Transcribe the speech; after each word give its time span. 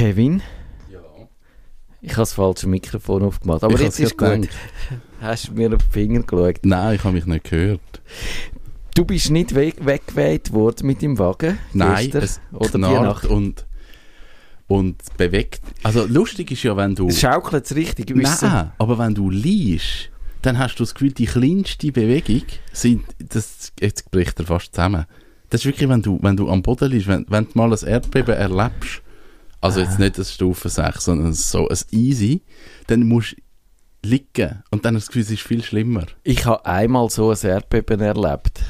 Kevin, 0.00 0.40
Ja. 0.90 0.98
ich 2.00 2.12
habe 2.12 2.22
das 2.22 2.32
falsche 2.32 2.66
Mikrofon 2.66 3.22
aufgemacht. 3.22 3.62
Aber 3.62 3.74
Ich 3.74 3.82
jetzt 3.82 4.00
ist 4.00 4.16
gut. 4.16 4.30
gedacht. 4.30 4.56
Hast 5.20 5.48
du 5.48 5.52
mir 5.52 5.74
auf 5.74 5.82
die 5.82 5.90
Finger 5.92 6.22
geschaut. 6.22 6.60
Nein, 6.62 6.94
ich 6.94 7.04
habe 7.04 7.12
mich 7.12 7.26
nicht 7.26 7.50
gehört. 7.50 8.00
Du 8.94 9.04
bist 9.04 9.28
nicht 9.30 9.54
we 9.54 9.74
weggeweht 9.78 10.54
worden 10.54 10.86
mit 10.86 11.02
dem 11.02 11.18
Wagen 11.18 11.58
Nein, 11.74 12.04
gestern 12.10 12.22
es 12.22 12.40
oder 12.54 12.70
knarrt 12.70 13.02
Nacht. 13.02 13.24
und, 13.26 13.66
und 14.68 14.96
bewegt. 15.18 15.60
Also 15.82 16.06
lustig 16.06 16.50
ist 16.52 16.62
ja, 16.62 16.74
wenn 16.78 16.94
du... 16.94 17.08
Es 17.08 17.20
schaukelt 17.20 17.66
es 17.66 17.76
richtig. 17.76 18.08
Nein, 18.16 18.72
aber 18.78 18.98
wenn 18.98 19.14
du 19.14 19.28
liest, 19.28 20.08
dann 20.40 20.58
hast 20.58 20.76
du 20.76 20.82
das 20.84 20.94
Gefühl, 20.94 21.12
die 21.12 21.26
kleinste 21.26 21.92
Bewegung 21.92 22.44
sind, 22.72 23.04
das, 23.18 23.70
jetzt 23.78 24.10
bricht 24.10 24.40
er 24.40 24.46
fast 24.46 24.74
zusammen. 24.74 25.04
Das 25.50 25.60
ist 25.60 25.66
wirklich, 25.66 25.90
wenn 25.90 26.00
du, 26.00 26.18
wenn 26.22 26.38
du 26.38 26.48
am 26.48 26.62
Boden 26.62 26.90
liegst, 26.90 27.06
wenn, 27.06 27.26
wenn 27.28 27.44
du 27.44 27.50
mal 27.52 27.70
ein 27.70 27.86
Erdbeben 27.86 28.34
erlebst, 28.34 29.02
also 29.60 29.80
jetzt 29.80 29.98
nicht 29.98 30.18
das 30.18 30.32
Stufe 30.32 30.68
6, 30.68 31.04
sondern 31.04 31.32
so 31.34 31.68
ein 31.68 31.78
Easy, 31.90 32.42
dann 32.86 33.04
musst 33.06 33.32
du 33.32 34.08
liegen 34.08 34.62
und 34.70 34.84
dann 34.84 34.94
das 34.94 35.08
Gefühl, 35.08 35.22
es 35.22 35.30
ist 35.30 35.42
viel 35.42 35.62
schlimmer. 35.62 36.06
Ich 36.22 36.46
habe 36.46 36.64
einmal 36.64 37.10
so 37.10 37.30
ein 37.30 37.38
Erdbeben 37.42 38.00
erlebt. 38.00 38.60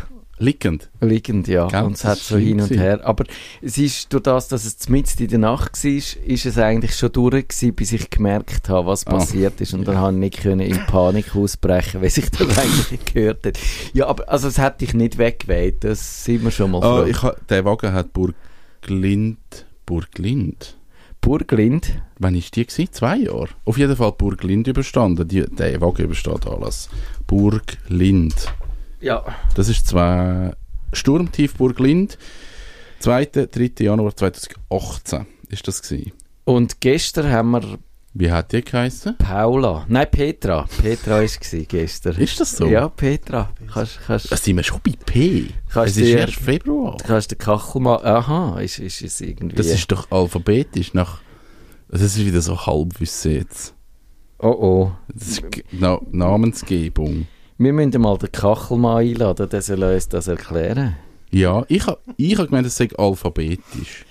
Liegend. 0.43 0.89
Liegend, 1.03 1.49
ja. 1.49 1.67
Gell, 1.69 1.83
und 1.83 1.93
es 1.97 2.05
hat 2.07 2.17
so 2.17 2.39
hin 2.39 2.63
und 2.63 2.71
her. 2.71 3.01
Aber 3.05 3.25
es 3.61 3.77
ist 3.77 4.11
durch 4.11 4.23
das, 4.23 4.49
dass 4.49 4.65
es 4.65 4.89
mitten 4.89 5.23
in 5.23 5.29
der 5.29 5.39
Nacht 5.39 5.85
war, 5.85 5.91
ist 5.91 6.47
es 6.47 6.57
eigentlich 6.57 6.97
schon 6.97 7.13
durch 7.13 7.47
gewesen, 7.49 7.75
bis 7.75 7.93
ich 7.93 8.09
gemerkt 8.09 8.71
habe, 8.71 8.87
was 8.87 9.07
Ah. 9.07 9.11
passiert 9.19 9.61
ist. 9.61 9.75
Und 9.75 9.87
dann 9.87 9.99
habe 9.99 10.15
ich 10.15 10.19
nicht 10.19 10.39
können 10.41 10.61
in 10.61 10.79
Panik 10.87 11.37
ausbrechen, 11.37 12.01
weil 12.01 12.09
sich 12.09 12.31
das 12.31 12.57
eigentlich 12.57 13.05
gehört 13.05 13.45
hat. 13.45 13.59
Ja, 13.93 14.07
aber 14.07 14.31
also 14.31 14.49
es 14.49 14.59
hat 14.59 14.81
dich 14.81 14.95
nicht 14.95 15.19
weggeweht. 15.19 15.85
Das 15.85 16.25
sind 16.25 16.43
wir 16.43 16.51
schon 16.51 16.71
mal 16.71 16.79
Ah, 16.83 17.03
froh. 17.03 17.05
ich 17.05 17.23
ha, 17.23 17.37
der 17.51 17.65
Wagen 17.67 17.93
hat 17.93 18.09
Burglind, 18.15 19.67
Burglind. 19.85 20.79
Burglind. 21.21 22.03
Wann 22.19 22.35
war 22.35 22.41
die? 22.41 22.67
Gewesen? 22.67 22.93
Zwei 22.93 23.17
Jahre. 23.17 23.49
Auf 23.65 23.79
jeden 23.79 23.97
Fall 23.97 24.13
Burglind 24.13 24.67
überstanden. 24.67 25.29
Die, 25.29 25.43
der 25.43 25.81
Wagen 25.81 26.05
übersteht 26.05 26.47
alles. 26.47 26.89
Burglind. 27.27 28.53
Ja. 29.01 29.25
Das 29.55 29.69
ist 29.69 29.87
zwar 29.87 30.57
Sturmtief 30.93 31.55
Burglind. 31.55 32.19
2. 33.01 33.25
3. 33.27 33.71
Januar 33.81 34.15
2018 34.15 35.27
ist 35.49 35.67
das 35.67 35.83
gewesen. 35.83 36.13
Und 36.45 36.81
gestern 36.81 37.31
haben 37.31 37.51
wir 37.51 37.79
Wie 38.13 38.31
hat 38.31 38.53
die 38.53 38.63
geheißen? 38.63 39.17
Paula, 39.19 39.85
nein 39.89 40.09
Petra, 40.11 40.67
Petra 40.83 41.13
war 41.13 41.23
es 41.23 41.39
gestern. 41.39 42.17
Ist 42.17 42.41
das 42.41 42.57
so? 42.57 42.67
Ja, 42.67 42.89
Petra. 42.89 43.51
Kannst, 43.73 44.01
kannst, 44.05 44.33
Da 44.33 44.37
sind 44.37 44.57
wir 44.57 44.65
schon 44.65 44.81
bei 44.85 44.95
P. 45.07 45.47
Es 45.73 45.97
ist 45.97 46.09
erst 46.09 46.35
Februar. 46.35 46.97
kannst 47.07 47.31
den 47.31 47.39
Kachel 47.39 47.81
mal, 47.81 48.05
aha, 48.05 48.59
ist, 48.59 48.81
ist 48.81 49.03
es 49.03 49.21
irgendwie. 49.21 49.55
Das 49.55 49.67
ist 49.67 49.91
doch 49.93 50.11
alphabetisch 50.11 50.93
nach... 50.93 51.21
Das 51.89 52.03
ist 52.03 52.19
wieder 52.19 52.41
so 52.41 52.67
Halbwissen 52.67 53.33
jetzt. 53.33 53.75
oh 54.39 54.49
oh. 54.49 54.93
Das 55.15 55.29
ist 55.29 55.43
Na 55.71 56.01
Namensgebung. 56.11 57.27
Wir 57.59 57.73
müssen 57.73 58.01
mal 58.01 58.19
den 58.19 58.33
Kachel 58.33 58.77
mal 58.77 59.03
einladen, 59.05 59.49
der 59.49 59.63
soll 59.63 59.83
uns 59.85 60.09
das 60.09 60.27
erklären. 60.27 60.97
Ja, 61.31 61.65
ich 61.69 61.87
habe 61.87 62.01
ich 62.17 62.37
ha 62.39 62.45
gemeint, 62.45 62.67
es 62.67 62.77
sei 62.77 62.89
alphabetisch. 62.97 64.05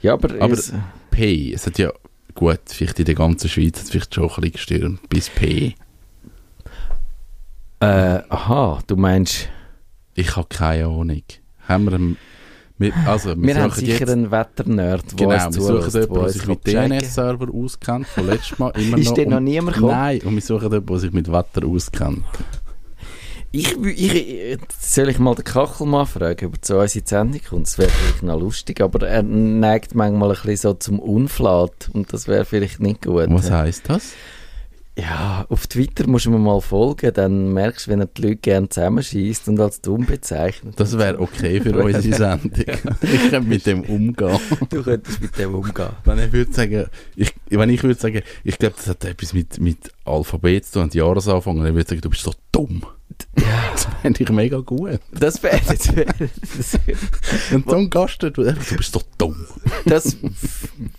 Ja, 0.00 0.14
aber, 0.14 0.42
Aber- 0.42 0.54
es, 0.54 0.72
P, 1.10 1.52
es 1.52 1.66
hat 1.66 1.78
ja, 1.78 1.92
gut, 2.34 2.60
vielleicht 2.66 2.98
in 2.98 3.04
der 3.04 3.14
ganzen 3.14 3.48
Schweiz 3.48 3.76
hat 3.78 3.84
es 3.84 3.90
vielleicht 3.90 4.14
schon 4.14 4.24
ein 4.24 4.28
bisschen 4.28 4.52
gestürmt, 4.52 5.08
bis 5.08 5.30
P. 5.30 5.74
äh, 7.80 7.86
aha, 8.28 8.80
du 8.86 8.96
meinst, 8.96 9.48
Ich 10.14 10.36
habe 10.36 10.46
keine 10.48 10.86
Ahnung. 10.86 11.22
Haben 11.68 11.84
wir 11.86 11.92
einen, 11.94 12.16
wir, 12.78 12.92
also, 13.06 13.30
wir, 13.36 13.42
wir, 13.42 13.62
haben 13.62 13.70
sicher 13.72 14.00
jetzt, 14.00 14.10
einen 14.10 14.30
Wetternerd, 14.30 15.04
der 15.12 15.16
genau, 15.16 15.30
wir 15.30 15.52
suchen 15.52 15.90
jemanden, 16.02 16.14
der 16.14 16.28
sich 16.30 16.46
mit. 16.46 16.66
DNS-Server 16.66 17.46
auskennt, 17.54 18.06
von 18.08 18.26
letztes 18.26 18.58
Mal 18.58 18.70
immer 18.70 18.98
Ist 18.98 19.08
noch. 19.08 19.14
denn 19.14 19.28
noch 19.30 19.36
und- 19.38 19.44
niemand 19.44 19.74
gekommen? 19.76 19.92
Nein, 19.92 20.20
und 20.22 20.34
wir 20.34 20.42
suchen 20.42 20.62
jemanden, 20.64 20.86
der 20.86 20.98
sich 20.98 21.12
mit 21.12 21.30
Wetter 21.32 21.66
auskennt. 21.66 22.24
Ich, 23.56 23.76
ich, 23.76 24.14
ich, 24.16 24.58
soll 24.80 25.10
ich 25.10 25.20
mal 25.20 25.36
den 25.36 25.44
Kachelmann 25.44 26.06
fragen, 26.06 26.46
ob 26.46 26.56
er 26.56 26.62
zu 26.62 26.76
uns 26.76 26.96
in 26.96 27.02
die 27.02 27.08
Sendung 27.08 27.40
kommt? 27.48 27.66
Das 27.68 27.78
wäre 27.78 27.88
vielleicht 27.88 28.24
noch 28.24 28.40
lustig, 28.40 28.80
aber 28.80 29.06
er 29.06 29.22
neigt 29.22 29.94
manchmal 29.94 30.30
ein 30.30 30.34
bisschen 30.34 30.56
so 30.56 30.74
zum 30.74 30.98
Unflat 30.98 31.88
und 31.92 32.12
das 32.12 32.26
wäre 32.26 32.44
vielleicht 32.44 32.80
nicht 32.80 33.02
gut. 33.02 33.26
Was 33.28 33.52
heisst 33.52 33.88
das? 33.88 34.14
Ja, 34.98 35.46
auf 35.48 35.68
Twitter 35.68 36.08
musst 36.08 36.26
du 36.26 36.30
mir 36.30 36.38
mal 36.38 36.60
folgen, 36.60 37.12
dann 37.14 37.52
merkst 37.52 37.86
du, 37.86 37.92
wenn 37.92 38.00
er 38.00 38.06
die 38.06 38.22
Leute 38.22 38.36
gerne 38.36 38.68
zusammenschießt 38.68 39.46
und 39.46 39.60
als 39.60 39.80
dumm 39.80 40.04
bezeichnet. 40.04 40.74
Das 40.78 40.98
wäre 40.98 41.20
okay 41.20 41.60
für 41.60 41.76
unsere 41.84 42.16
Sendung. 42.16 42.50
ich 42.56 43.30
könnte 43.30 43.40
mit 43.40 43.66
dem 43.66 43.82
umgehen. 43.82 44.38
Du 44.68 44.82
könntest 44.82 45.20
mit 45.20 45.38
dem 45.38 45.54
umgehen. 45.54 45.90
Wenn 46.04 46.18
ich 46.18 46.32
würde 46.32 46.52
sagen, 46.52 46.86
ich, 47.14 47.32
wenn 47.50 47.70
ich 47.70 47.84
würde 47.84 48.00
sagen, 48.00 48.22
ich 48.42 48.58
glaube, 48.58 48.74
das 48.76 48.88
hat 48.88 49.04
etwas 49.04 49.32
mit, 49.32 49.60
mit 49.60 49.92
Alphabet 50.04 50.64
zu 50.64 50.72
tun 50.72 50.82
und 50.82 50.94
Jahresanfang, 50.94 51.56
dann 51.56 51.66
würde 51.66 51.82
ich 51.82 51.88
sagen, 51.88 52.00
du 52.00 52.10
bist 52.10 52.22
so 52.22 52.34
dumm. 52.50 52.82
Das 53.36 53.86
fände 54.02 54.22
ich 54.22 54.30
mega 54.30 54.58
gut. 54.58 54.98
Das 55.12 55.42
wäre 55.42 55.60
Und 57.52 57.68
so 57.70 57.76
ein 57.76 57.90
Gast, 57.90 58.22
du 58.22 58.30
bist 58.76 58.92
so 58.92 59.02
dumm. 59.18 59.46
das 59.84 60.16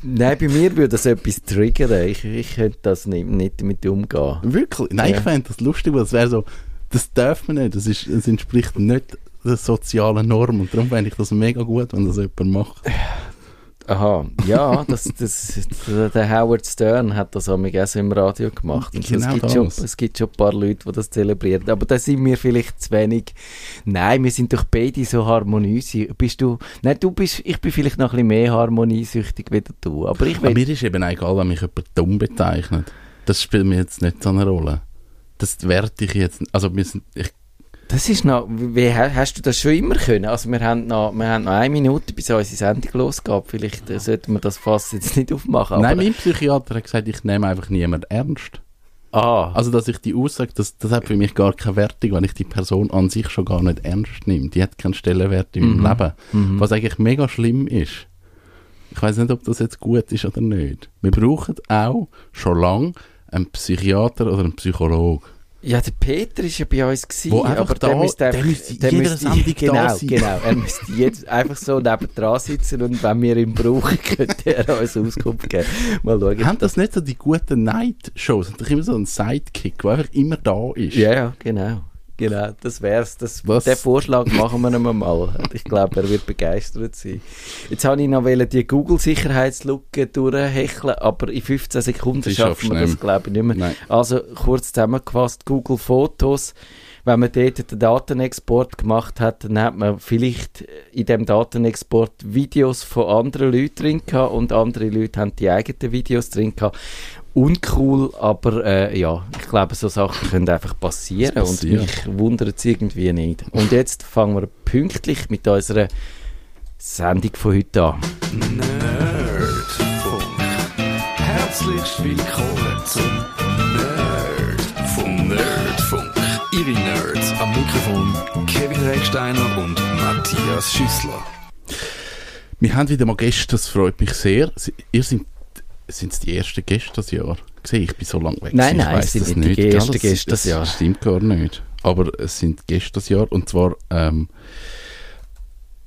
Nein, 0.01 0.37
bei 0.39 0.47
mir 0.47 0.75
würde 0.75 0.89
das 0.89 1.05
etwas 1.05 1.41
triggern. 1.43 2.07
Ich, 2.07 2.23
ich 2.23 2.55
könnte 2.55 2.77
das 2.81 3.05
nicht, 3.05 3.27
nicht 3.27 3.61
damit 3.61 3.85
umgehen. 3.85 4.37
Wirklich? 4.43 4.89
Nein, 4.91 5.11
Ja. 5.11 5.17
ich 5.17 5.23
fände 5.23 5.47
das 5.47 5.59
lustig, 5.59 5.93
weil 5.93 6.03
es 6.03 6.13
wäre 6.13 6.29
so, 6.29 6.45
das 6.89 7.11
darf 7.13 7.47
man 7.47 7.57
nicht, 7.57 7.75
das, 7.75 7.87
ist, 7.87 8.07
das 8.09 8.27
entspricht 8.27 8.77
nicht 8.79 9.17
der 9.43 9.57
sozialen 9.57 10.27
Norm 10.27 10.61
und 10.61 10.73
darum 10.73 10.89
fände 10.89 11.09
ich 11.09 11.15
das 11.15 11.31
mega 11.31 11.61
gut, 11.63 11.93
wenn 11.93 12.07
das 12.07 12.17
jemand 12.17 12.51
macht. 12.51 12.81
Aha, 13.87 14.25
ja, 14.47 14.83
das, 14.87 15.03
das, 15.17 15.67
der 15.87 16.29
Howard 16.29 16.65
Stern 16.65 17.15
hat 17.15 17.35
das 17.35 17.47
auch 17.49 17.59
so 17.85 17.99
im 17.99 18.11
Radio 18.11 18.49
gemacht. 18.49 18.95
Und 18.95 19.05
Genau 19.05 19.27
es, 19.27 19.33
gibt 19.33 19.51
schon, 19.51 19.67
es 19.67 19.97
gibt 19.97 20.17
schon 20.17 20.27
ein 20.27 20.33
paar 20.35 20.53
Leute, 20.53 20.85
die 20.85 20.91
das 20.91 21.09
zelebrieren. 21.09 21.69
Aber 21.69 21.85
da 21.85 21.99
sind 21.99 22.25
wir 22.25 22.37
vielleicht 22.37 22.81
zu 22.81 22.91
wenig. 22.91 23.35
Nein, 23.85 24.23
wir 24.23 24.31
sind 24.31 24.51
doch 24.53 24.63
beide 24.63 25.05
so 25.05 25.25
harmoniesüchtig. 25.25 26.17
Bist 26.17 26.41
du, 26.41 26.57
nein, 26.81 26.97
du 26.99 27.11
bist, 27.11 27.41
ich 27.43 27.61
bin 27.61 27.71
vielleicht 27.71 27.99
noch 27.99 28.13
ein 28.13 28.27
bisschen 28.27 28.27
mehr 28.27 28.53
harmoniesüchtig 28.53 29.47
wie 29.51 29.63
du. 29.81 30.07
Aber 30.07 30.25
ich 30.25 30.37
Aber 30.37 30.47
will, 30.47 30.53
mir 30.53 30.69
ist 30.69 30.83
eben 30.83 31.03
egal, 31.03 31.37
wenn 31.37 31.47
mich 31.47 31.61
jemand 31.61 31.85
dumm 31.93 32.17
bezeichnet. 32.17 32.91
Das 33.25 33.41
spielt 33.41 33.65
mir 33.65 33.77
jetzt 33.77 34.01
nicht 34.01 34.23
so 34.23 34.29
eine 34.29 34.45
Rolle. 34.45 34.81
Das 35.37 35.67
werte 35.67 36.05
ich 36.05 36.13
jetzt, 36.13 36.41
also 36.51 36.75
wir 36.75 36.85
sind, 36.85 37.03
ich, 37.13 37.31
das 37.87 38.09
ist 38.09 38.25
noch, 38.25 38.47
wie, 38.49 38.91
ha- 38.93 39.11
hast 39.13 39.37
du 39.37 39.41
das 39.41 39.59
schon 39.59 39.73
immer 39.73 39.95
können? 39.95 40.25
Also 40.25 40.49
wir 40.51 40.59
haben 40.59 40.87
noch, 40.87 41.13
wir 41.13 41.27
haben 41.27 41.43
noch 41.45 41.51
eine 41.51 41.69
Minute, 41.69 42.13
bis 42.13 42.29
unsere 42.29 42.55
Sendung 42.55 42.91
losgeht. 42.93 43.43
Vielleicht 43.47 43.89
äh, 43.89 43.99
sollten 43.99 44.33
wir 44.33 44.39
das 44.39 44.57
fast 44.57 44.93
jetzt 44.93 45.15
nicht 45.17 45.31
aufmachen. 45.31 45.81
nein, 45.81 45.97
mein 45.97 46.13
Psychiater 46.13 46.75
hat 46.75 46.83
gesagt, 46.83 47.07
ich 47.07 47.23
nehme 47.23 47.47
einfach 47.47 47.69
niemand 47.69 48.05
ernst. 48.09 48.61
ah, 49.11 49.51
Also, 49.53 49.71
dass 49.71 49.87
ich 49.87 49.99
die 49.99 50.15
Aussage, 50.15 50.51
das, 50.55 50.77
das 50.77 50.91
hat 50.91 51.05
für 51.05 51.15
mich 51.15 51.35
gar 51.35 51.53
keine 51.53 51.75
Wertung, 51.75 52.13
wenn 52.13 52.23
ich 52.23 52.33
die 52.33 52.43
Person 52.43 52.89
an 52.91 53.09
sich 53.09 53.29
schon 53.29 53.45
gar 53.45 53.61
nicht 53.61 53.85
ernst 53.85 54.25
nehme. 54.25 54.49
Die 54.49 54.63
hat 54.63 54.77
keinen 54.77 54.93
Stellenwert 54.95 55.55
in 55.55 55.63
Mhm. 55.75 55.81
meinem 55.81 55.97
Leben. 55.99 56.11
mhm. 56.33 56.59
Was 56.59 56.71
eigentlich 56.71 56.97
mega 56.97 57.29
schlimm 57.29 57.67
ist. 57.67 58.07
Ich 58.91 59.01
weiß 59.01 59.17
nicht, 59.17 59.31
ob 59.31 59.43
das 59.43 59.59
jetzt 59.59 59.79
gut 59.79 60.11
ist 60.11 60.25
oder 60.25 60.41
nicht. 60.41 60.89
Wir 61.01 61.11
brauchen 61.11 61.55
auch 61.67 62.07
schon 62.31 62.57
lange 62.59 62.93
einen 63.29 63.47
Psychiater 63.51 64.27
oder 64.27 64.39
einen 64.39 64.55
Psychologen. 64.55 65.23
Ja, 65.65 65.81
der 65.81 65.91
Peter 65.99 66.43
ist 66.43 66.59
ja 66.59 66.65
bei 66.69 66.85
uns 66.87 67.07
gewesen, 67.07 67.31
Wo 67.31 67.43
aber 67.43 67.73
da- 67.73 67.87
der 67.87 67.95
müsste 67.97 68.17
der 68.19 68.27
einfach, 68.33 68.45
müsste 68.45 68.73
in 68.73 68.79
der 68.79 68.91
müsste- 68.93 69.17
Sendung 69.17 69.43
da 69.45 69.51
genau, 69.53 69.97
genau, 70.01 70.39
er 70.45 70.55
müsste 70.55 70.91
jetzt 70.93 71.27
einfach 71.27 71.57
so 71.57 71.79
nebendran 71.79 72.39
sitzen 72.39 72.81
und 72.83 73.01
wenn 73.01 73.21
wir 73.23 73.35
ihn 73.37 73.53
brauchen, 73.53 73.97
könnte 74.03 74.55
er 74.55 74.79
uns 74.79 74.95
Auskunft 74.95 75.49
geben. 75.49 75.65
Mal 76.03 76.19
schauen. 76.19 76.45
Haben 76.45 76.57
das 76.59 76.77
nicht 76.77 76.93
so 76.93 77.01
die 77.01 77.15
guten 77.15 77.63
Night-Shows? 77.63 78.51
Hat 78.51 78.61
doch 78.61 78.69
immer 78.69 78.83
so 78.83 78.93
einen 78.93 79.07
Sidekick, 79.07 79.79
der 79.81 79.91
einfach 79.91 80.13
immer 80.13 80.37
da 80.37 80.71
ist. 80.75 80.95
Ja, 80.95 81.13
ja, 81.13 81.33
genau. 81.39 81.81
Genau, 82.17 82.51
das 82.61 82.81
wär's. 82.81 83.17
Das, 83.17 83.45
Was? 83.47 83.65
den 83.65 83.75
Vorschlag 83.75 84.25
machen 84.31 84.61
wir 84.61 84.73
ihm 84.73 84.97
mal. 84.97 85.33
Ich 85.53 85.63
glaube, 85.63 86.01
er 86.01 86.09
wird 86.09 86.25
begeistert 86.25 86.95
sein. 86.95 87.21
Jetzt 87.69 87.83
habe 87.83 88.01
ich 88.01 88.07
noch 88.07 88.23
die 88.25 88.65
Google-Sicherheitslücke 88.65 90.07
durchhecheln, 90.07 90.95
aber 90.95 91.29
in 91.29 91.41
15 91.41 91.81
Sekunden 91.81 92.31
schaffen 92.31 92.71
wir 92.71 92.81
das, 92.81 92.99
glaube 92.99 93.27
ich, 93.27 93.33
nicht 93.33 93.43
mehr. 93.43 93.55
Nein. 93.57 93.75
Also 93.89 94.21
kurz 94.35 94.71
zusammengefasst, 94.71 95.45
Google 95.45 95.77
Fotos, 95.77 96.53
wenn 97.05 97.19
man 97.19 97.31
dort 97.31 97.71
den 97.71 97.79
Datenexport 97.79 98.79
gemacht 98.79 99.19
hat, 99.19 99.43
dann 99.43 99.59
hat 99.59 99.75
man 99.75 99.99
vielleicht 99.99 100.61
in 100.91 101.05
dem 101.05 101.25
Datenexport 101.25 102.13
Videos 102.23 102.83
von 102.83 103.05
anderen 103.05 103.51
Leuten 103.51 103.75
drin 103.75 104.01
gehabt 104.05 104.33
und 104.33 104.51
andere 104.51 104.89
Leute 104.89 105.19
haben 105.19 105.35
die 105.35 105.49
eigenen 105.49 105.91
Videos 105.91 106.31
drin 106.31 106.55
gehabt. 106.55 106.77
Uncool, 107.35 108.13
aber 108.17 108.63
äh, 108.65 108.97
ja, 108.97 109.25
ich 109.37 109.47
glaube, 109.49 109.75
so 109.75 109.89
Sachen 109.89 110.29
können 110.29 110.47
einfach 110.47 110.79
passieren 110.79 111.43
und 111.43 111.61
mich 111.63 112.07
wundert 112.07 112.57
es 112.57 112.63
irgendwie 112.63 113.11
nicht. 113.11 113.43
Und 113.51 113.73
jetzt 113.73 114.03
fangen 114.03 114.35
wir 114.37 114.47
pünktlich 114.47 115.29
mit 115.29 115.45
unserer 115.45 115.89
Sendung 116.77 117.31
von 117.35 117.55
heute 117.55 117.83
an. 117.83 117.99
Nerdfunk. 118.55 120.23
Herzlich 121.17 122.03
willkommen 122.05 122.81
zum 122.85 123.03
Nerdfunk. 123.75 125.27
Nerdfunk. 125.27 126.13
Ihre 126.53 126.71
Nerds 126.71 127.33
am 127.41 127.49
Mikrofon 127.49 128.45
Kevin 128.47 128.81
Recksteiner 128.87 129.57
und 129.57 129.75
Matthias 129.97 130.71
Schüssler. 130.71 131.21
Wir 132.61 132.73
haben 132.73 132.87
wieder 132.87 133.05
mal 133.05 133.17
Gäste, 133.17 133.47
das 133.51 133.67
freut 133.67 133.99
mich 133.99 134.13
sehr. 134.13 134.53
Sie- 134.55 134.73
Ihr 134.93 135.03
seid 135.03 135.19
sind 135.87 136.13
es 136.13 136.19
die 136.19 136.35
ersten 136.35 136.65
Gäste 136.65 136.91
das 136.95 137.11
Jahr? 137.11 137.37
Ich 137.71 137.95
bin 137.95 138.05
so 138.05 138.19
lange 138.19 138.37
weg. 138.41 138.53
Nein, 138.53 138.79
ich 138.79 138.85
nein, 138.85 138.99
es 138.99 139.13
sind 139.13 139.37
nicht 139.37 139.57
die 139.57 139.69
ersten 139.69 139.97
Gäste 139.99 140.31
das 140.31 140.43
Jahr. 140.45 140.65
Stimmt 140.65 141.01
gar 141.01 141.19
nicht. 141.19 141.63
Aber 141.83 142.11
es 142.19 142.39
sind 142.39 142.67
Gäste 142.67 142.93
das 142.93 143.09
Jahr 143.09 143.31
und 143.31 143.49
zwar, 143.49 143.75
ähm, 143.89 144.27